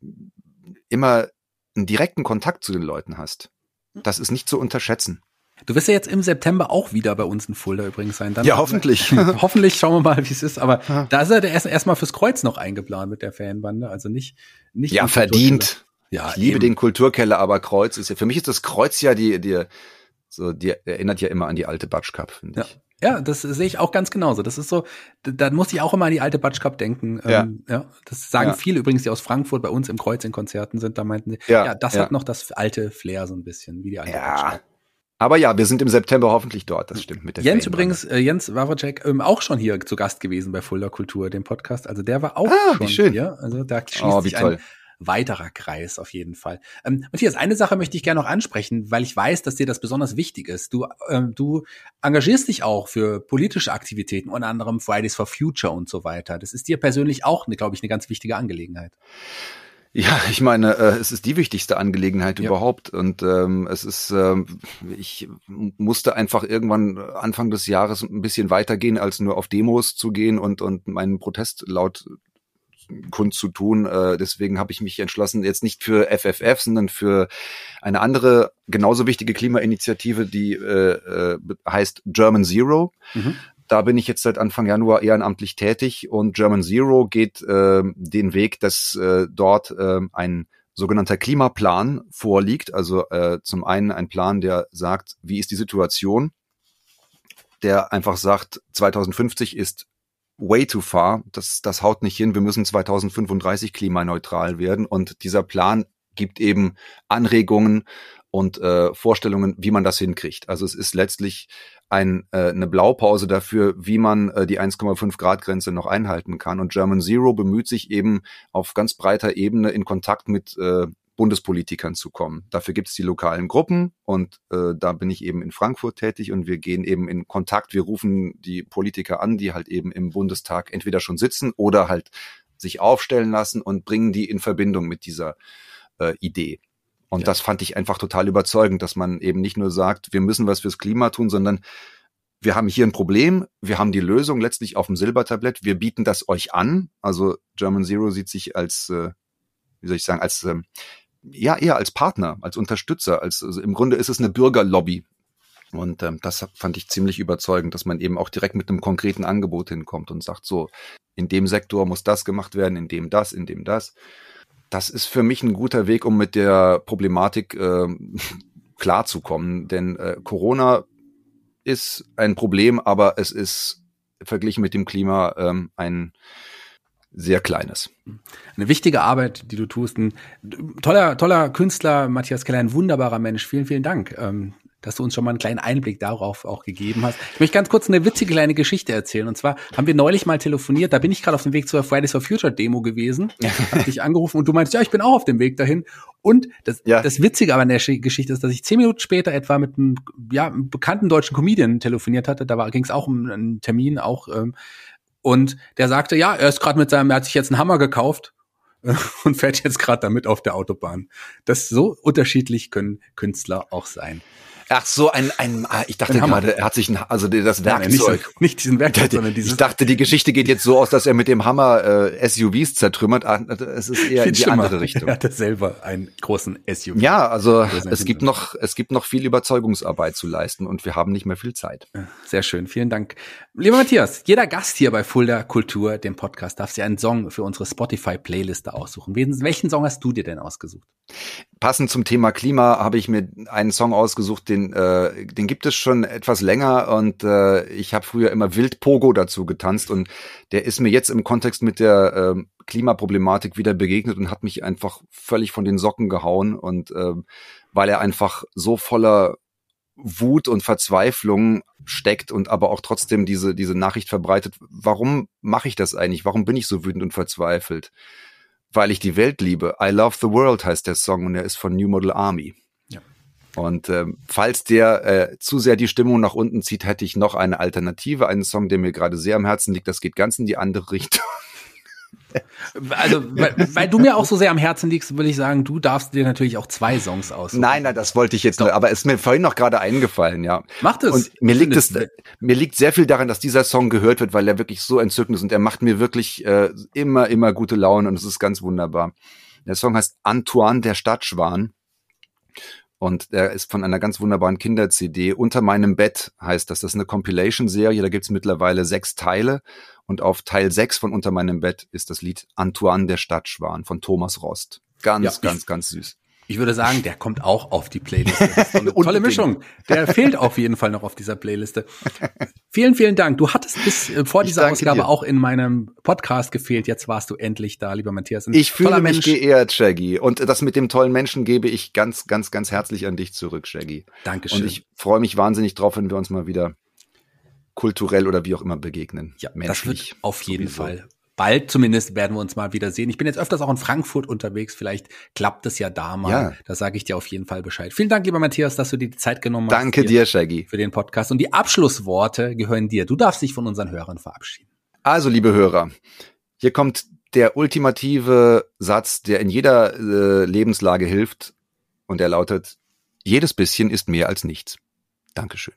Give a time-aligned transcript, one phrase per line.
[0.89, 1.29] immer
[1.75, 3.51] einen direkten Kontakt zu den Leuten hast.
[3.95, 5.23] Das ist nicht zu unterschätzen.
[5.65, 8.35] Du wirst ja jetzt im September auch wieder bei uns in Fulda übrigens sein.
[8.35, 9.13] Dann ja, hoffentlich.
[9.41, 10.59] hoffentlich schauen wir mal, wie es ist.
[10.59, 11.07] Aber ja.
[11.09, 13.89] da ist er erst erstmal fürs Kreuz noch eingeplant mit der Fanbande.
[13.89, 14.37] Also nicht,
[14.75, 14.93] nicht.
[14.93, 15.87] Ja, verdient.
[16.11, 16.61] Ja, ich liebe eben.
[16.61, 19.65] den Kulturkeller, aber Kreuz ist ja, für mich ist das Kreuz ja die, die,
[20.37, 22.81] so, die erinnert ja immer an die alte Batsch Cup, finde ich.
[23.03, 24.43] Ja, das sehe ich auch ganz genauso.
[24.43, 24.87] Das ist so,
[25.23, 27.21] da muss ich auch immer an die alte Batsch Cup denken.
[27.25, 27.43] Ja.
[27.43, 28.55] Ähm, ja das sagen ja.
[28.55, 30.97] viele übrigens, die aus Frankfurt bei uns im Kreuz in Konzerten sind.
[30.97, 32.03] Da meinten sie, ja, ja das ja.
[32.03, 34.35] hat noch das alte Flair so ein bisschen, wie die alte ja.
[34.35, 34.65] Batsch Cup.
[35.19, 36.91] Aber ja, wir sind im September hoffentlich dort.
[36.91, 40.21] Das stimmt mit der Jens übrigens, äh, Jens Wawacek, ähm, auch schon hier zu Gast
[40.21, 41.89] gewesen bei Fulda Kultur, dem Podcast.
[41.89, 43.13] Also der war auch ah, schon schön.
[43.13, 43.39] hier.
[43.41, 44.59] Also da schließt oh, sich ein
[44.99, 46.61] weiterer Kreis auf jeden Fall.
[46.85, 49.81] Ähm, Matthias, eine Sache möchte ich gerne noch ansprechen, weil ich weiß, dass dir das
[49.81, 50.73] besonders wichtig ist.
[50.73, 51.65] Du, ähm, du
[52.03, 56.39] engagierst dich auch für politische Aktivitäten, unter anderem Fridays for Future und so weiter.
[56.39, 58.93] Das ist dir persönlich auch, glaube ich, eine ganz wichtige Angelegenheit.
[59.99, 62.49] Ja, ich meine, äh, es ist die wichtigste Angelegenheit ja.
[62.49, 64.45] überhaupt und ähm, es ist, ähm,
[64.95, 70.11] ich musste einfach irgendwann Anfang des Jahres ein bisschen weitergehen, als nur auf Demos zu
[70.11, 72.05] gehen und und meinen Protest laut
[73.11, 73.87] kundzutun.
[73.87, 77.29] Äh, deswegen habe ich mich entschlossen, jetzt nicht für FFF, sondern für
[77.83, 82.93] eine andere, genauso wichtige Klimainitiative, die äh, äh, heißt German Zero.
[83.15, 83.37] Mhm.
[83.69, 88.33] Da bin ich jetzt seit Anfang Januar ehrenamtlich tätig und German Zero geht äh, den
[88.33, 92.75] Weg, dass äh, dort äh, ein sogenannter Klimaplan vorliegt.
[92.75, 96.33] Also äh, zum einen ein Plan, der sagt, wie ist die Situation,
[97.63, 99.87] der einfach sagt, 2050 ist
[100.39, 105.43] way too far, das, das haut nicht hin, wir müssen 2035 klimaneutral werden und dieser
[105.43, 106.75] Plan gibt eben
[107.09, 107.85] Anregungen
[108.31, 110.49] und äh, Vorstellungen, wie man das hinkriegt.
[110.49, 111.49] Also es ist letztlich
[111.89, 116.61] ein, äh, eine Blaupause dafür, wie man äh, die 1,5 Grad Grenze noch einhalten kann.
[116.61, 118.23] Und German Zero bemüht sich eben
[118.53, 122.45] auf ganz breiter Ebene in Kontakt mit äh, Bundespolitikern zu kommen.
[122.51, 126.31] Dafür gibt es die lokalen Gruppen und äh, da bin ich eben in Frankfurt tätig
[126.31, 127.75] und wir gehen eben in Kontakt.
[127.75, 132.11] Wir rufen die Politiker an, die halt eben im Bundestag entweder schon sitzen oder halt
[132.59, 135.37] sich aufstellen lassen und bringen die in Verbindung mit dieser
[135.99, 136.61] äh, Idee.
[137.09, 137.27] Und ja.
[137.27, 140.61] das fand ich einfach total überzeugend, dass man eben nicht nur sagt, wir müssen was
[140.61, 141.61] fürs Klima tun, sondern
[142.41, 146.05] wir haben hier ein Problem, wir haben die Lösung letztlich auf dem Silbertablett, wir bieten
[146.05, 146.91] das euch an.
[147.01, 149.11] Also German Zero sieht sich als, äh,
[149.81, 150.65] wie soll ich sagen, als ähm,
[151.31, 155.05] ja eher als Partner, als Unterstützer, als also im Grunde ist es eine Bürgerlobby.
[155.73, 159.25] Und ähm, das fand ich ziemlich überzeugend, dass man eben auch direkt mit einem konkreten
[159.25, 160.69] Angebot hinkommt und sagt, so,
[161.17, 163.95] in dem Sektor muss das gemacht werden, in dem das, in dem das
[164.71, 167.87] das ist für mich ein guter Weg, um mit der Problematik äh,
[168.79, 169.69] klarzukommen.
[169.69, 170.85] Denn äh, Corona
[171.65, 173.83] ist ein Problem, aber es ist
[174.23, 176.13] verglichen mit dem Klima ähm, ein
[177.17, 177.91] sehr kleines.
[178.57, 179.99] Eine wichtige Arbeit, die du tust.
[179.99, 180.13] Ein
[180.83, 183.47] toller, toller Künstler, Matthias Keller, ein wunderbarer Mensch.
[183.47, 184.15] Vielen, vielen Dank.
[184.19, 184.53] Ähm,
[184.87, 187.19] dass du uns schon mal einen kleinen Einblick darauf auch gegeben hast.
[187.35, 189.27] Ich möchte ganz kurz eine witzige kleine Geschichte erzählen.
[189.27, 191.83] Und zwar haben wir neulich mal telefoniert, da bin ich gerade auf dem Weg zur
[191.83, 193.33] Fridays for Future Demo gewesen,
[193.73, 195.85] hab dich angerufen und du meinst, ja, ich bin auch auf dem Weg dahin.
[196.23, 197.03] Und das, ja.
[197.03, 199.97] das Witzige aber an der Geschichte ist, dass ich zehn Minuten später etwa mit einem,
[200.31, 202.47] ja, einem bekannten deutschen Comedian telefoniert hatte.
[202.47, 204.55] Da ging es auch um einen Termin, auch ähm,
[205.27, 207.79] und der sagte, ja, er ist gerade mit seinem, er hat sich jetzt einen Hammer
[207.79, 208.33] gekauft
[209.25, 211.09] und fährt jetzt gerade damit auf der Autobahn.
[211.45, 214.23] Das so unterschiedlich können Künstler auch sein.
[214.69, 217.91] Ach so, ein, ein ah, ich dachte gerade, er hat sich ein, also das Werkzeug.
[217.99, 219.53] Nein, nicht, nicht diesen Werkzeug, sondern dieses.
[219.53, 222.75] Ich dachte, die Geschichte geht jetzt so aus, dass er mit dem Hammer äh, SUVs
[222.75, 223.25] zertrümmert.
[223.25, 224.65] Ah, es ist eher in die schlimmer.
[224.65, 224.97] andere Richtung.
[225.07, 226.97] Er hatte selber einen großen SUV.
[226.97, 231.13] Ja, also es gibt noch, es gibt noch viel Überzeugungsarbeit zu leisten und wir haben
[231.13, 231.87] nicht mehr viel Zeit.
[232.27, 233.15] Sehr schön, vielen Dank.
[233.55, 237.45] Lieber Matthias, jeder Gast hier bei Fulda Kultur, dem Podcast, darf sich einen Song für
[237.45, 239.15] unsere Spotify-Playliste aussuchen.
[239.15, 240.89] Welchen Song hast du dir denn ausgesucht?
[241.59, 245.75] Passend zum Thema Klima habe ich mir einen Song ausgesucht, den, äh, den gibt es
[245.75, 250.09] schon etwas länger und äh, ich habe früher immer Wild Pogo dazu getanzt und
[250.53, 254.65] der ist mir jetzt im Kontext mit der äh, Klimaproblematik wieder begegnet und hat mich
[254.65, 257.15] einfach völlig von den Socken gehauen und äh,
[257.73, 259.37] weil er einfach so voller
[259.97, 265.75] Wut und Verzweiflung steckt und aber auch trotzdem diese, diese Nachricht verbreitet, warum mache ich
[265.75, 266.27] das eigentlich?
[266.27, 267.93] Warum bin ich so wütend und verzweifelt?
[268.73, 269.77] Weil ich die Welt liebe.
[269.81, 272.55] I Love the World heißt der Song und er ist von New Model Army.
[272.89, 273.01] Ja.
[273.57, 277.35] Und ähm, falls der äh, zu sehr die Stimmung nach unten zieht, hätte ich noch
[277.35, 279.89] eine Alternative, einen Song, der mir gerade sehr am Herzen liegt.
[279.89, 281.25] Das geht ganz in die andere Richtung.
[282.91, 285.79] Also, weil, weil, du mir auch so sehr am Herzen liegst, würde ich sagen, du
[285.79, 287.61] darfst dir natürlich auch zwei Songs aussuchen.
[287.61, 290.45] Nein, nein, das wollte ich jetzt nur, aber es ist mir vorhin noch gerade eingefallen,
[290.45, 290.63] ja.
[290.83, 291.13] Macht es.
[291.13, 291.95] Und mir liegt es,
[292.41, 295.37] mir liegt sehr viel daran, dass dieser Song gehört wird, weil er wirklich so entzückend
[295.37, 298.61] ist und er macht mir wirklich äh, immer, immer gute Laune und es ist ganz
[298.61, 299.13] wunderbar.
[299.67, 301.73] Der Song heißt Antoine der Stadtschwan
[302.99, 305.35] und der ist von einer ganz wunderbaren Kinder-CD.
[305.35, 306.81] Unter meinem Bett heißt das.
[306.81, 308.01] Das ist eine Compilation-Serie.
[308.01, 309.61] Da gibt's mittlerweile sechs Teile.
[310.07, 314.01] Und auf Teil sechs von Unter meinem Bett ist das Lied Antoine der Stadtschwan von
[314.01, 314.83] Thomas Rost.
[315.03, 316.17] Ganz, ja, ganz, ganz süß.
[316.49, 318.49] Ich würde sagen, der kommt auch auf die Playliste.
[318.55, 319.63] Das ist eine tolle Mischung.
[319.89, 321.87] Der fehlt auf jeden Fall noch auf dieser Playliste.
[322.71, 323.39] Vielen, vielen Dank.
[323.39, 325.09] Du hattest bis äh, vor dieser Ausgabe dir.
[325.09, 326.87] auch in meinem Podcast gefehlt.
[326.87, 328.47] Jetzt warst du endlich da, lieber Matthias.
[328.47, 329.25] Ein ich fühle mich Mensch.
[329.25, 330.21] geehrt, Shaggy.
[330.21, 333.67] Und das mit dem tollen Menschen gebe ich ganz, ganz, ganz herzlich an dich zurück,
[333.67, 334.05] Shaggy.
[334.23, 334.61] Dankeschön.
[334.61, 336.77] Und ich freue mich wahnsinnig drauf, wenn wir uns mal wieder
[337.77, 339.37] kulturell oder wie auch immer begegnen.
[339.39, 340.01] Ja, menschlich.
[340.01, 340.83] Das wird auf jeden sowieso.
[340.83, 343.11] Fall bald zumindest werden wir uns mal wieder sehen.
[343.11, 344.75] Ich bin jetzt öfters auch in Frankfurt unterwegs.
[344.75, 346.31] Vielleicht klappt es ja da mal.
[346.31, 346.53] Ja.
[346.65, 347.93] Da sage ich dir auf jeden Fall Bescheid.
[347.93, 349.79] Vielen Dank, lieber Matthias, dass du dir die Zeit genommen hast.
[349.79, 350.67] Danke dir, Shaggy.
[350.69, 351.31] Für den Podcast.
[351.31, 353.05] Und die Abschlussworte gehören dir.
[353.05, 354.71] Du darfst dich von unseren Hörern verabschieden.
[355.03, 355.91] Also, liebe Hörer,
[356.57, 361.55] hier kommt der ultimative Satz, der in jeder äh, Lebenslage hilft.
[362.07, 362.77] Und er lautet,
[363.25, 364.79] jedes bisschen ist mehr als nichts.
[365.35, 365.75] Dankeschön.